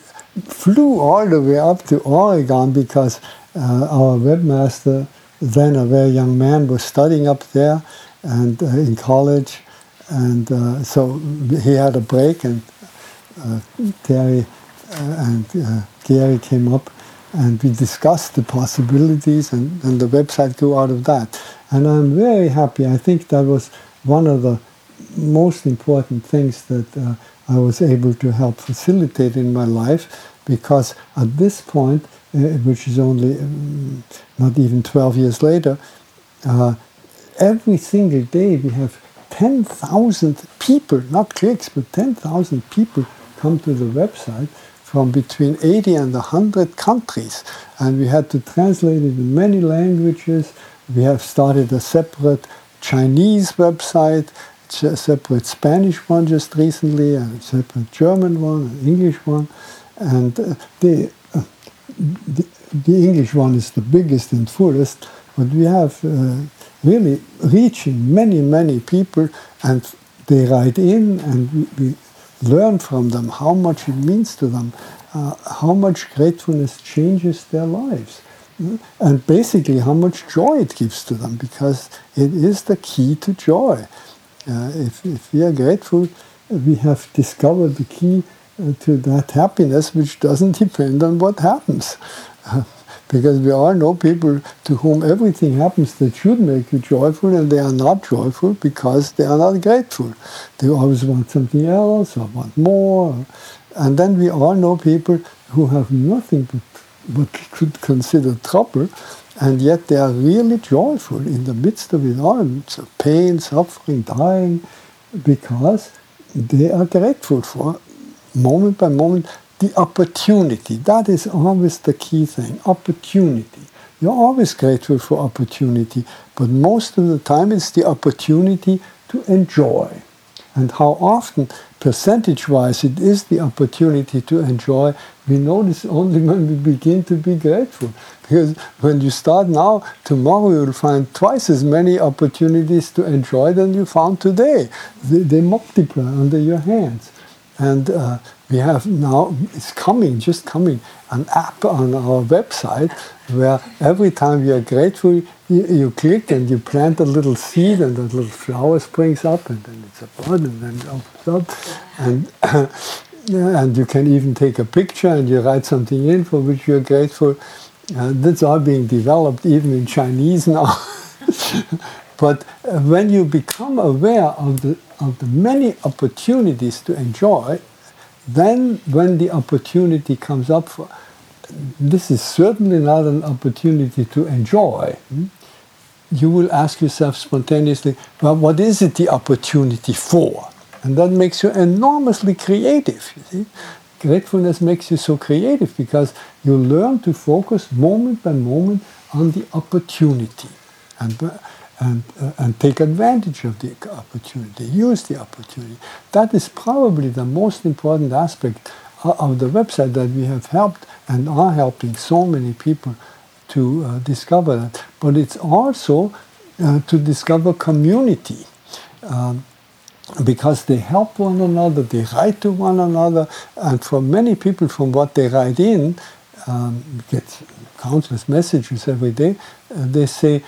[0.44, 3.20] flew all the way up to Oregon because
[3.54, 5.06] uh, our webmaster,
[5.40, 7.82] then a very young man, was studying up there
[8.22, 9.58] and uh, in college.
[10.08, 11.18] And uh, so
[11.62, 12.62] he had a break, and
[14.02, 14.44] Terry
[14.90, 15.46] and
[16.04, 16.90] Gary came up
[17.32, 21.40] and we discussed the possibilities and, and the website grew out of that.
[21.70, 22.86] And I'm very happy.
[22.86, 23.68] I think that was
[24.04, 24.58] one of the
[25.16, 27.14] most important things that uh,
[27.48, 32.88] I was able to help facilitate in my life because at this point, uh, which
[32.88, 34.02] is only um,
[34.38, 35.78] not even 12 years later,
[36.44, 36.74] uh,
[37.38, 43.06] every single day we have 10,000 people, not clicks, but 10,000 people
[43.38, 44.48] come to the website
[44.90, 47.44] from between 80 and 100 countries.
[47.78, 50.52] And we had to translate it in many languages.
[50.92, 52.44] We have started a separate
[52.80, 54.28] Chinese website,
[54.82, 59.46] a separate Spanish one just recently, and a separate German one, an English one.
[59.96, 61.44] And uh, the, uh,
[62.26, 66.40] the, the, English one is the biggest and fullest, but we have uh,
[66.82, 69.28] really reaching many, many people,
[69.62, 69.82] and
[70.26, 71.94] they write in, and we, we
[72.42, 74.72] learn from them how much it means to them,
[75.14, 78.22] uh, how much gratefulness changes their lives,
[78.60, 83.14] mm, and basically how much joy it gives to them because it is the key
[83.16, 83.86] to joy.
[84.48, 86.08] Uh, if, if we are grateful,
[86.50, 88.22] we have discovered the key
[88.60, 91.96] uh, to that happiness which doesn't depend on what happens.
[93.10, 97.50] because we all know people to whom everything happens that should make you joyful and
[97.50, 100.14] they are not joyful because they are not grateful.
[100.58, 103.26] They always want something else or want more.
[103.76, 105.18] And then we all know people
[105.50, 106.62] who have nothing but
[107.16, 108.88] what could consider trouble
[109.40, 112.62] and yet they are really joyful in the midst of it all.
[112.68, 114.62] So pain, suffering, dying,
[115.24, 115.92] because
[116.34, 117.80] they are grateful for
[118.34, 119.26] moment by moment
[119.60, 120.76] the opportunity.
[120.76, 123.62] That is always the key thing opportunity.
[124.00, 126.04] You're always grateful for opportunity,
[126.34, 130.02] but most of the time it's the opportunity to enjoy.
[130.54, 131.48] And how often,
[131.78, 134.94] percentage wise, it is the opportunity to enjoy,
[135.28, 137.92] we notice only when we begin to be grateful.
[138.22, 143.74] Because when you start now, tomorrow you'll find twice as many opportunities to enjoy than
[143.74, 144.70] you found today.
[145.04, 147.12] They, they multiply under your hands.
[147.58, 148.18] And uh,
[148.50, 150.80] we have now, it's coming, just coming,
[151.10, 152.92] an app on our website
[153.30, 155.14] where every time you are grateful,
[155.48, 159.50] you, you click and you plant a little seed and a little flower springs up
[159.50, 161.58] and then it's a bud and then it opens up.
[161.98, 162.32] And,
[163.32, 166.80] and you can even take a picture and you write something in for which you're
[166.80, 167.36] grateful.
[167.96, 170.64] Uh, that's all being developed even in Chinese now.
[172.18, 177.60] but uh, when you become aware of the, of the many opportunities to enjoy,
[178.28, 180.88] then when the opportunity comes up for,
[181.80, 184.96] this is certainly not an opportunity to enjoy.
[185.08, 185.26] Hmm?
[186.12, 190.48] You will ask yourself spontaneously, well, what is it the opportunity for?
[190.82, 193.12] And that makes you enormously creative.
[193.16, 193.46] You see?
[194.00, 199.46] Gratefulness makes you so creative because you learn to focus moment by moment on the
[199.52, 200.48] opportunity
[200.98, 201.18] and,
[201.80, 205.76] and, uh, and take advantage of the opportunity, use the opportunity.
[206.12, 208.70] That is probably the most important aspect
[209.02, 212.94] of the website that we have helped and are helping so many people
[213.48, 214.84] to uh, discover that.
[215.00, 216.12] But it's also
[216.62, 218.46] uh, to discover community.
[219.02, 219.44] Um,
[220.24, 224.90] because they help one another, they write to one another, and for many people, from
[224.92, 225.96] what they write in,
[226.46, 227.42] um, get
[227.78, 229.36] countless messages every day.
[229.70, 230.42] Uh, they say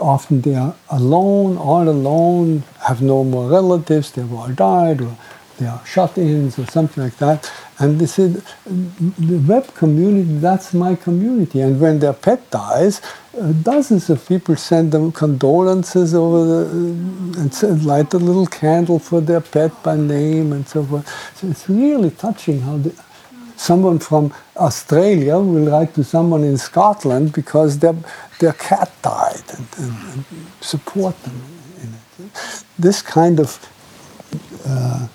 [0.00, 5.16] often they are alone, all alone, have no more relatives, they've all died, or
[5.58, 7.50] they are shut-ins, or something like that.
[7.78, 11.60] And they said, the web community, that's my community.
[11.60, 13.02] And when their pet dies,
[13.38, 16.70] uh, dozens of people send them condolences over the,
[17.40, 21.36] and light a little candle for their pet by name and so forth.
[21.36, 22.94] So it's really touching how the,
[23.60, 27.94] someone from Australia will write to someone in Scotland because their,
[28.38, 30.24] their cat died and, and, and
[30.60, 31.38] support them
[31.82, 31.88] in
[32.24, 32.64] it.
[32.78, 33.50] This kind of
[34.66, 35.06] uh,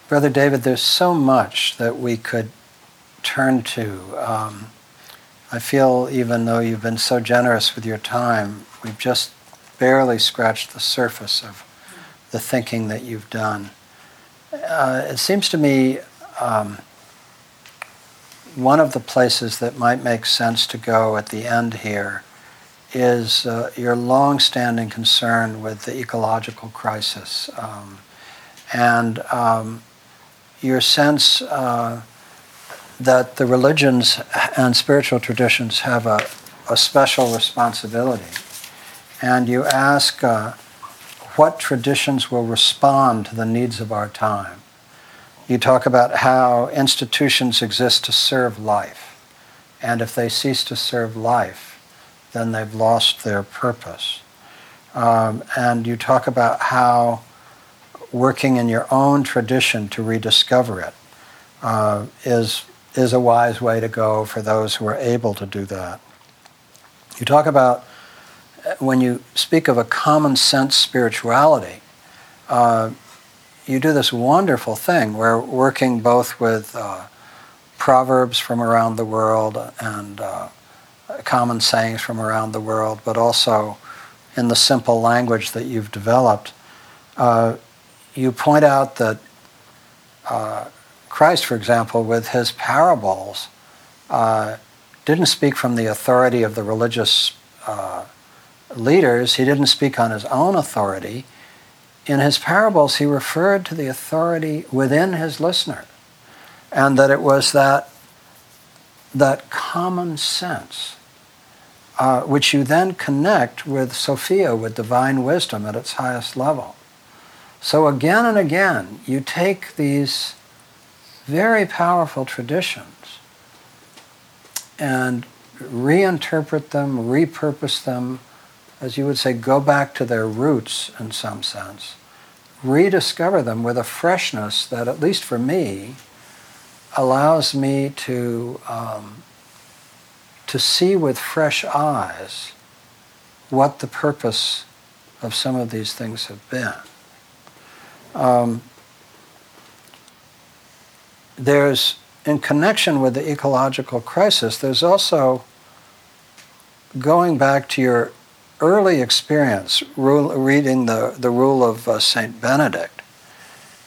[0.09, 2.49] Brother David, there's so much that we could
[3.23, 4.01] turn to.
[4.17, 4.67] Um,
[5.49, 9.31] I feel, even though you've been so generous with your time, we've just
[9.79, 11.63] barely scratched the surface of
[12.31, 13.69] the thinking that you've done.
[14.51, 15.99] Uh, it seems to me
[16.41, 16.79] um,
[18.55, 22.23] one of the places that might make sense to go at the end here
[22.93, 27.99] is uh, your long-standing concern with the ecological crisis um,
[28.73, 29.81] and um,
[30.61, 32.01] your sense uh,
[32.99, 34.19] that the religions
[34.57, 36.19] and spiritual traditions have a,
[36.69, 38.25] a special responsibility.
[39.21, 40.53] And you ask uh,
[41.35, 44.61] what traditions will respond to the needs of our time.
[45.47, 49.15] You talk about how institutions exist to serve life.
[49.81, 51.79] And if they cease to serve life,
[52.33, 54.21] then they've lost their purpose.
[54.93, 57.21] Um, and you talk about how
[58.11, 60.93] working in your own tradition to rediscover it
[61.61, 62.65] uh, is
[62.97, 65.99] is a wise way to go for those who are able to do that.
[67.19, 67.85] You talk about
[68.65, 71.81] uh, when you speak of a common sense spirituality,
[72.49, 72.91] uh,
[73.65, 77.03] you do this wonderful thing where working both with uh,
[77.77, 80.49] proverbs from around the world and uh,
[81.23, 83.77] common sayings from around the world, but also
[84.35, 86.53] in the simple language that you've developed,
[87.17, 87.55] uh,
[88.15, 89.19] you point out that
[90.29, 90.65] uh,
[91.17, 93.47] Christ, for example, with his parables,
[94.07, 94.57] uh,
[95.03, 97.33] didn't speak from the authority of the religious
[97.65, 98.05] uh,
[98.75, 99.33] leaders.
[99.33, 101.25] He didn't speak on his own authority
[102.05, 105.85] in his parables, he referred to the authority within his listener,
[106.71, 107.89] and that it was that,
[109.15, 110.97] that common sense,
[111.97, 116.75] uh, which you then connect with Sophia, with divine wisdom at its highest level.
[117.59, 120.35] So again and again, you take these
[121.27, 123.19] very powerful traditions
[124.79, 125.25] and
[125.59, 128.19] reinterpret them, repurpose them,
[128.79, 131.95] as you would say, go back to their roots in some sense,
[132.63, 135.95] rediscover them with a freshness that, at least for me,
[136.95, 139.23] allows me to, um,
[140.47, 142.53] to see with fresh eyes
[143.49, 144.63] what the purpose
[145.21, 146.73] of some of these things have been.
[148.15, 148.61] Um,
[151.37, 155.43] there's, in connection with the ecological crisis, there's also
[156.97, 158.11] going back to your
[158.59, 162.41] early experience rule, reading the, the rule of uh, St.
[162.41, 163.01] Benedict,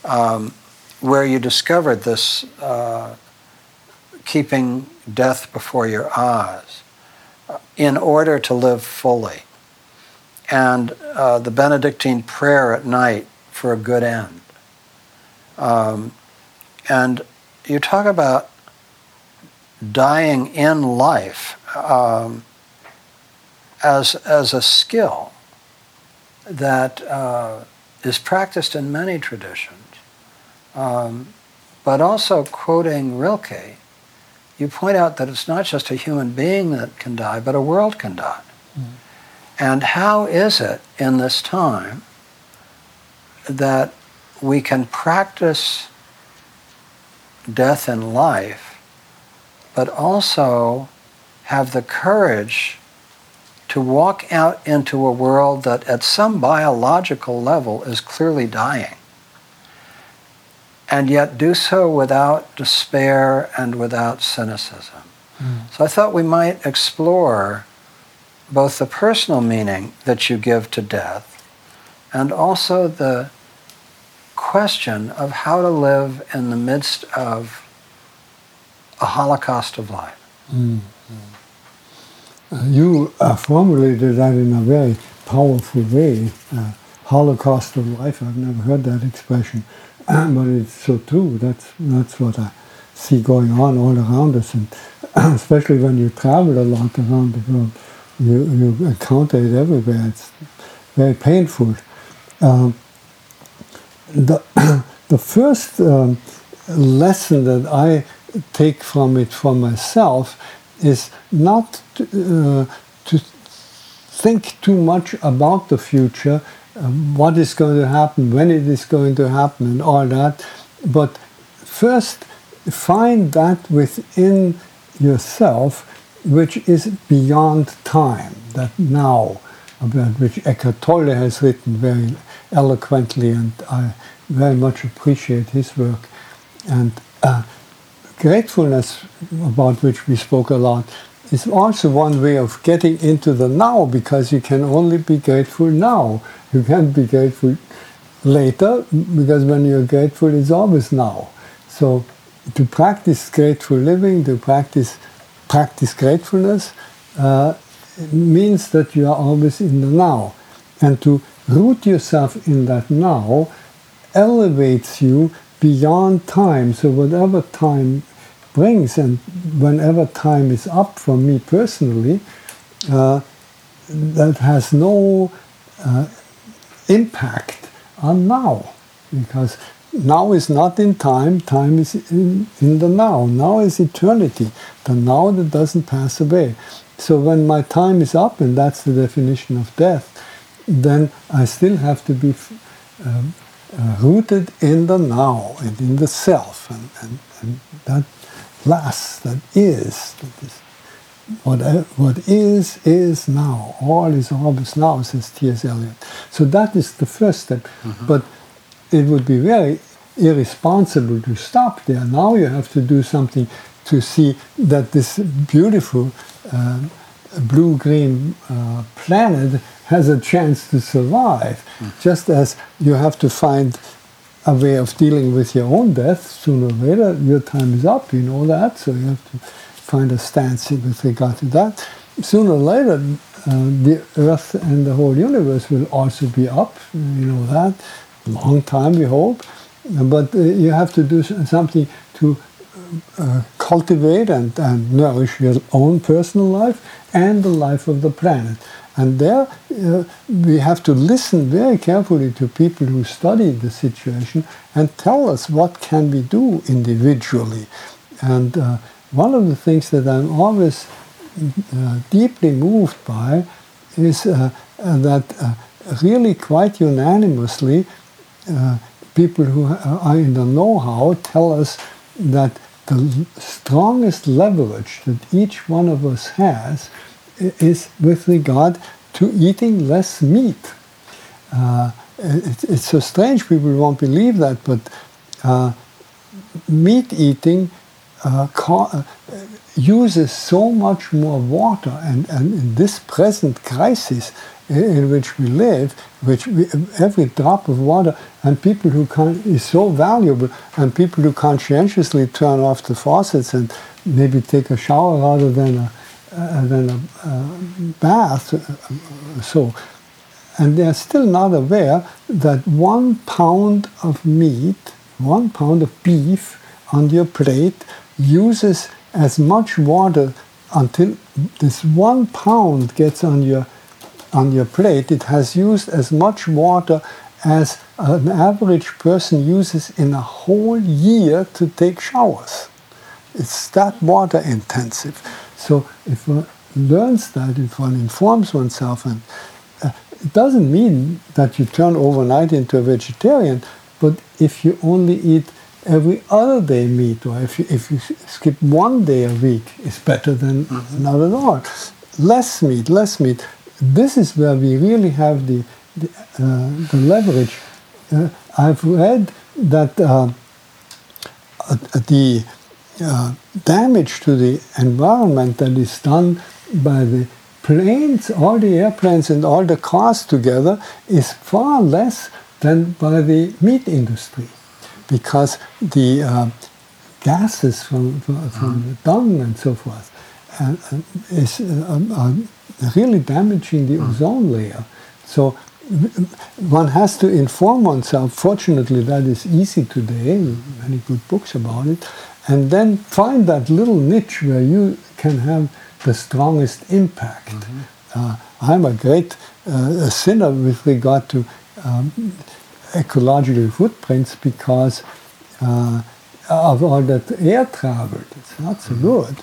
[0.04, 0.54] um,
[1.00, 3.16] where you discovered this uh,
[4.24, 6.82] keeping death before your eyes
[7.48, 9.42] uh, in order to live fully,
[10.50, 14.40] and uh, the Benedictine prayer at night for a good end.
[15.58, 16.12] Um,
[16.88, 17.22] and
[17.66, 18.50] you talk about
[19.92, 21.56] dying in life.
[21.76, 22.44] Um,
[23.82, 25.32] as, as a skill
[26.44, 27.64] that uh,
[28.02, 29.76] is practiced in many traditions.
[30.74, 31.28] Um,
[31.84, 33.76] but also quoting Rilke,
[34.58, 37.60] you point out that it's not just a human being that can die, but a
[37.60, 38.42] world can die.
[38.78, 38.84] Mm.
[39.58, 42.02] And how is it in this time
[43.48, 43.92] that
[44.40, 45.88] we can practice
[47.52, 48.78] death and life,
[49.74, 50.88] but also
[51.44, 52.78] have the courage
[53.68, 58.96] to walk out into a world that at some biological level is clearly dying.
[60.90, 65.02] And yet do so without despair and without cynicism.
[65.38, 65.70] Mm.
[65.70, 67.64] So I thought we might explore
[68.50, 71.30] both the personal meaning that you give to death
[72.12, 73.30] and also the
[74.40, 77.62] question of how to live in the midst of
[79.00, 80.18] a holocaust of life.
[80.50, 80.80] Mm.
[82.50, 86.30] Uh, you uh, formulated that in a very powerful way.
[86.56, 86.72] Uh,
[87.04, 88.22] Holocaust of life.
[88.22, 89.64] I've never heard that expression,
[90.06, 91.38] but it's so true.
[91.38, 92.50] That's that's what I
[92.94, 94.68] see going on all around us, and
[95.36, 97.72] especially when you travel a lot around the world,
[98.18, 100.04] you you encounter it everywhere.
[100.08, 100.30] It's
[100.94, 101.74] very painful.
[102.40, 102.74] Um,
[104.14, 104.42] the
[105.08, 106.18] the first um,
[106.68, 108.04] lesson that I
[108.52, 110.40] take from it for myself
[110.82, 112.74] is not to, uh,
[113.06, 116.40] to think too much about the future,
[116.76, 120.46] um, what is going to happen, when it is going to happen, and all that,
[120.86, 121.18] but
[121.56, 122.24] first
[122.70, 124.58] find that within
[125.00, 125.86] yourself
[126.24, 129.40] which is beyond time, that now.
[129.80, 132.14] about which Eckhart Tolle has written very
[132.52, 133.94] eloquently, and I
[134.28, 136.08] very much appreciate his work.
[136.68, 136.92] And
[137.22, 137.44] uh,
[138.18, 140.84] gratefulness, about which we spoke a lot,
[141.32, 145.66] is also one way of getting into the now because you can only be grateful
[145.66, 146.22] now.
[146.52, 147.56] You can't be grateful
[148.24, 148.84] later
[149.16, 151.28] because when you're grateful, it's always now.
[151.68, 152.04] So
[152.54, 154.98] to practice grateful living, to practice
[155.48, 156.72] practice gratefulness,
[157.18, 157.54] uh,
[158.12, 160.34] means that you are always in the now.
[160.80, 161.20] And to
[161.50, 163.48] root yourself in that now
[164.14, 165.30] elevates you
[165.60, 166.72] beyond time.
[166.72, 168.02] So whatever time
[168.52, 169.18] brings, and
[169.58, 172.20] whenever time is up for me personally,
[172.90, 173.20] uh,
[173.88, 175.30] that has no
[175.84, 176.08] uh,
[176.88, 177.68] impact
[178.02, 178.72] on now,
[179.12, 179.58] because
[179.92, 183.26] now is not in time, time is in, in the now.
[183.26, 184.50] Now is eternity,
[184.84, 186.54] the now that doesn't pass away.
[186.98, 190.06] So when my time is up, and that's the definition of death,
[190.70, 192.34] then I still have to be
[193.04, 193.34] um,
[193.76, 198.04] uh, rooted in the now and in the self, and, and, and that
[198.66, 200.60] lasts, that is, that is
[201.44, 201.60] what,
[201.96, 203.76] what is, is now.
[203.80, 205.64] All is always now, says T.S.
[205.64, 205.94] Eliot.
[206.30, 207.60] So that is the first step.
[207.82, 208.06] Mm-hmm.
[208.06, 208.24] But
[208.90, 209.78] it would be very
[210.16, 212.04] irresponsible to stop there.
[212.04, 213.46] Now you have to do something
[213.86, 216.12] to see that this beautiful
[216.52, 216.80] uh,
[217.38, 222.00] blue green uh, planet has a chance to survive, mm.
[222.00, 223.78] just as you have to find
[224.46, 226.26] a way of dealing with your own death.
[226.26, 230.12] Sooner or later, your time is up, you know that, so you have to find
[230.12, 231.86] a stance with regard to that.
[232.20, 233.02] Sooner or later,
[233.46, 237.74] uh, the Earth and the whole universe will also be up, you know that.
[238.26, 239.42] Long time, we hope.
[239.84, 242.36] But uh, you have to do something to
[243.18, 246.80] uh, cultivate and, and nourish your own personal life
[247.12, 248.58] and the life of the planet.
[248.96, 249.48] And there
[249.82, 254.44] uh, we have to listen very carefully to people who study the situation
[254.74, 257.66] and tell us what can we do individually.
[258.20, 258.78] And uh,
[259.10, 260.86] one of the things that I'm always
[261.74, 263.46] uh, deeply moved by
[263.96, 265.56] is uh, that
[266.02, 267.86] really quite unanimously
[269.14, 271.76] people who are in the know-how tell us
[272.18, 276.90] that the strongest leverage that each one of us has
[277.38, 278.78] is with regard
[279.14, 280.74] to eating less meat.
[281.52, 284.80] Uh, it, it's so strange, people won't believe that, but
[285.42, 285.72] uh,
[286.68, 287.70] meat eating
[288.24, 289.02] uh, uh,
[289.76, 294.32] uses so much more water, and, and in this present crisis,
[294.70, 295.92] in which we live,
[296.22, 296.66] which we,
[296.98, 302.26] every drop of water, and people who can is so valuable, and people who conscientiously
[302.26, 303.72] turn off the faucets and
[304.06, 305.92] maybe take a shower rather than a
[306.32, 307.58] uh, than a uh,
[307.98, 308.54] bath.
[308.54, 309.74] Uh, so,
[310.58, 316.56] and they are still not aware that one pound of meat, one pound of beef
[316.92, 317.84] on your plate
[318.16, 320.32] uses as much water
[320.72, 321.16] until
[321.58, 323.66] this one pound gets on your
[324.32, 327.02] on your plate, it has used as much water
[327.44, 332.68] as an average person uses in a whole year to take showers.
[333.34, 335.22] It's that water intensive.
[335.56, 339.22] So if one learns that, if one informs oneself, and
[339.82, 343.62] uh, it doesn't mean that you turn overnight into a vegetarian,
[344.00, 345.50] but if you only eat
[345.86, 349.98] every other day meat, or if you, if you skip one day a week, it's
[349.98, 351.02] better than mm-hmm.
[351.02, 351.62] not at all.
[352.18, 353.46] Less meat, less meat
[353.80, 355.64] this is where we really have the,
[355.96, 356.08] the,
[356.38, 357.56] uh, the leverage.
[358.12, 358.28] Uh,
[358.58, 360.32] I've read that uh,
[361.68, 361.76] uh
[362.06, 362.44] the
[363.02, 366.42] uh, damage to the environment that is done
[366.74, 367.26] by the
[367.62, 373.54] planes, all the airplanes and all the cars together is far less than by the
[373.60, 374.46] meat industry
[375.08, 376.50] because the uh,
[377.20, 380.10] gases from, from, from, the dung and so forth
[381.30, 382.48] is um,
[382.96, 384.08] really damaging the mm.
[384.08, 384.84] ozone layer.
[385.24, 385.56] So
[386.70, 388.32] one has to inform oneself.
[388.32, 390.38] Fortunately, that is easy today.
[390.82, 392.08] Many good books about it,
[392.46, 395.68] and then find that little niche where you can have
[396.04, 397.48] the strongest impact.
[397.48, 397.80] Mm-hmm.
[398.14, 401.44] Uh, I'm a great uh, sinner with regard to
[401.84, 402.32] um,
[402.94, 405.02] ecological footprints because
[405.60, 406.02] uh,
[406.48, 408.20] of all that air travel.
[408.36, 409.02] It's not so mm-hmm.
[409.02, 409.36] good.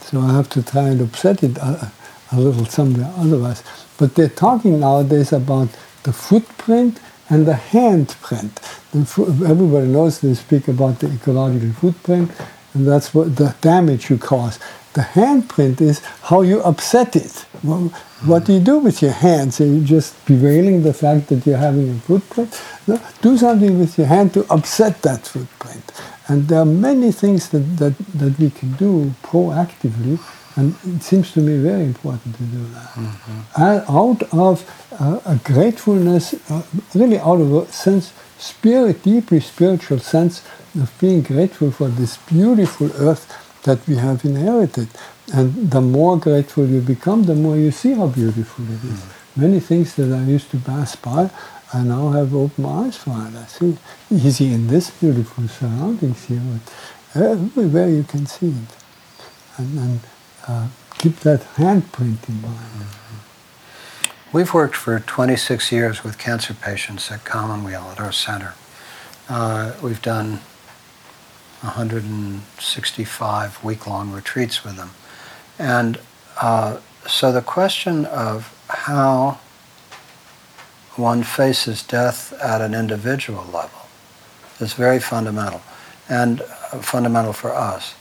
[0.00, 1.58] So I have to try and upset it.
[1.58, 1.88] Uh,
[2.32, 3.62] a little somewhere otherwise.
[3.98, 5.68] But they're talking nowadays about
[6.04, 8.54] the footprint and the handprint.
[8.92, 12.30] The everybody knows they speak about the ecological footprint
[12.74, 14.58] and that's what the damage you cause.
[14.92, 17.46] The handprint is how you upset it.
[17.62, 17.92] Well,
[18.24, 19.60] what do you do with your hands?
[19.60, 22.60] Are you just bewailing the fact that you're having a footprint?
[22.86, 25.92] No, do something with your hand to upset that footprint.
[26.28, 30.18] And there are many things that, that, that we can do proactively,
[30.56, 32.88] and it seems to me very important to do that.
[32.88, 33.96] Mm-hmm.
[33.96, 34.64] Out of
[34.98, 36.62] uh, a gratefulness, uh,
[36.94, 40.42] really out of a sense, spirit, deeply spiritual sense
[40.74, 43.26] of being grateful for this beautiful earth
[43.62, 44.88] that we have inherited.
[45.32, 49.00] And the more grateful you become, the more you see how beautiful it is.
[49.00, 49.36] Mm.
[49.36, 51.30] Many things that I used to pass by,
[51.72, 53.36] I now have open eyes for it.
[53.36, 53.78] I see
[54.10, 56.42] easy in this beautiful surroundings here,
[57.14, 58.76] but everywhere you can see it.
[59.56, 60.00] And, and
[60.50, 62.58] uh, keep that handprint in mind.
[64.32, 68.54] We've worked for 26 years with cancer patients at Commonweal at our center.
[69.28, 70.40] Uh, we've done
[71.60, 74.90] 165 week-long retreats with them.
[75.58, 76.00] And
[76.40, 79.38] uh, so the question of how
[80.96, 83.86] one faces death at an individual level
[84.58, 85.62] is very fundamental
[86.08, 87.94] and uh, fundamental for us.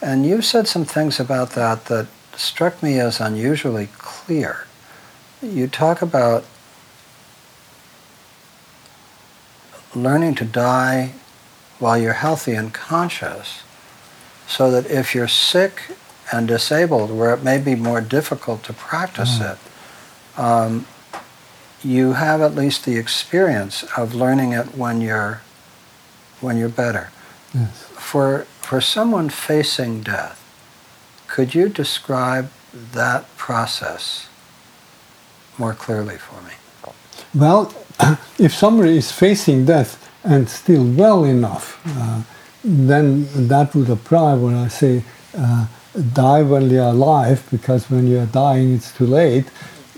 [0.00, 4.66] And you said some things about that that struck me as unusually clear.
[5.42, 6.44] You talk about
[9.94, 11.12] learning to die
[11.78, 13.62] while you're healthy and conscious
[14.46, 15.82] so that if you're sick
[16.32, 19.52] and disabled where it may be more difficult to practice mm.
[19.52, 20.86] it, um,
[21.82, 25.42] you have at least the experience of learning it when you're
[26.40, 27.10] when you're better.
[27.54, 27.82] Yes.
[27.96, 30.38] For for someone facing death,
[31.26, 32.50] could you describe
[32.92, 34.28] that process
[35.56, 36.52] more clearly for me?
[37.34, 37.72] Well,
[38.38, 42.20] if somebody is facing death, and still well enough, uh,
[42.62, 45.02] then that would apply when I say
[45.34, 45.66] uh,
[46.12, 49.46] die when you're alive, because when you're dying it's too late.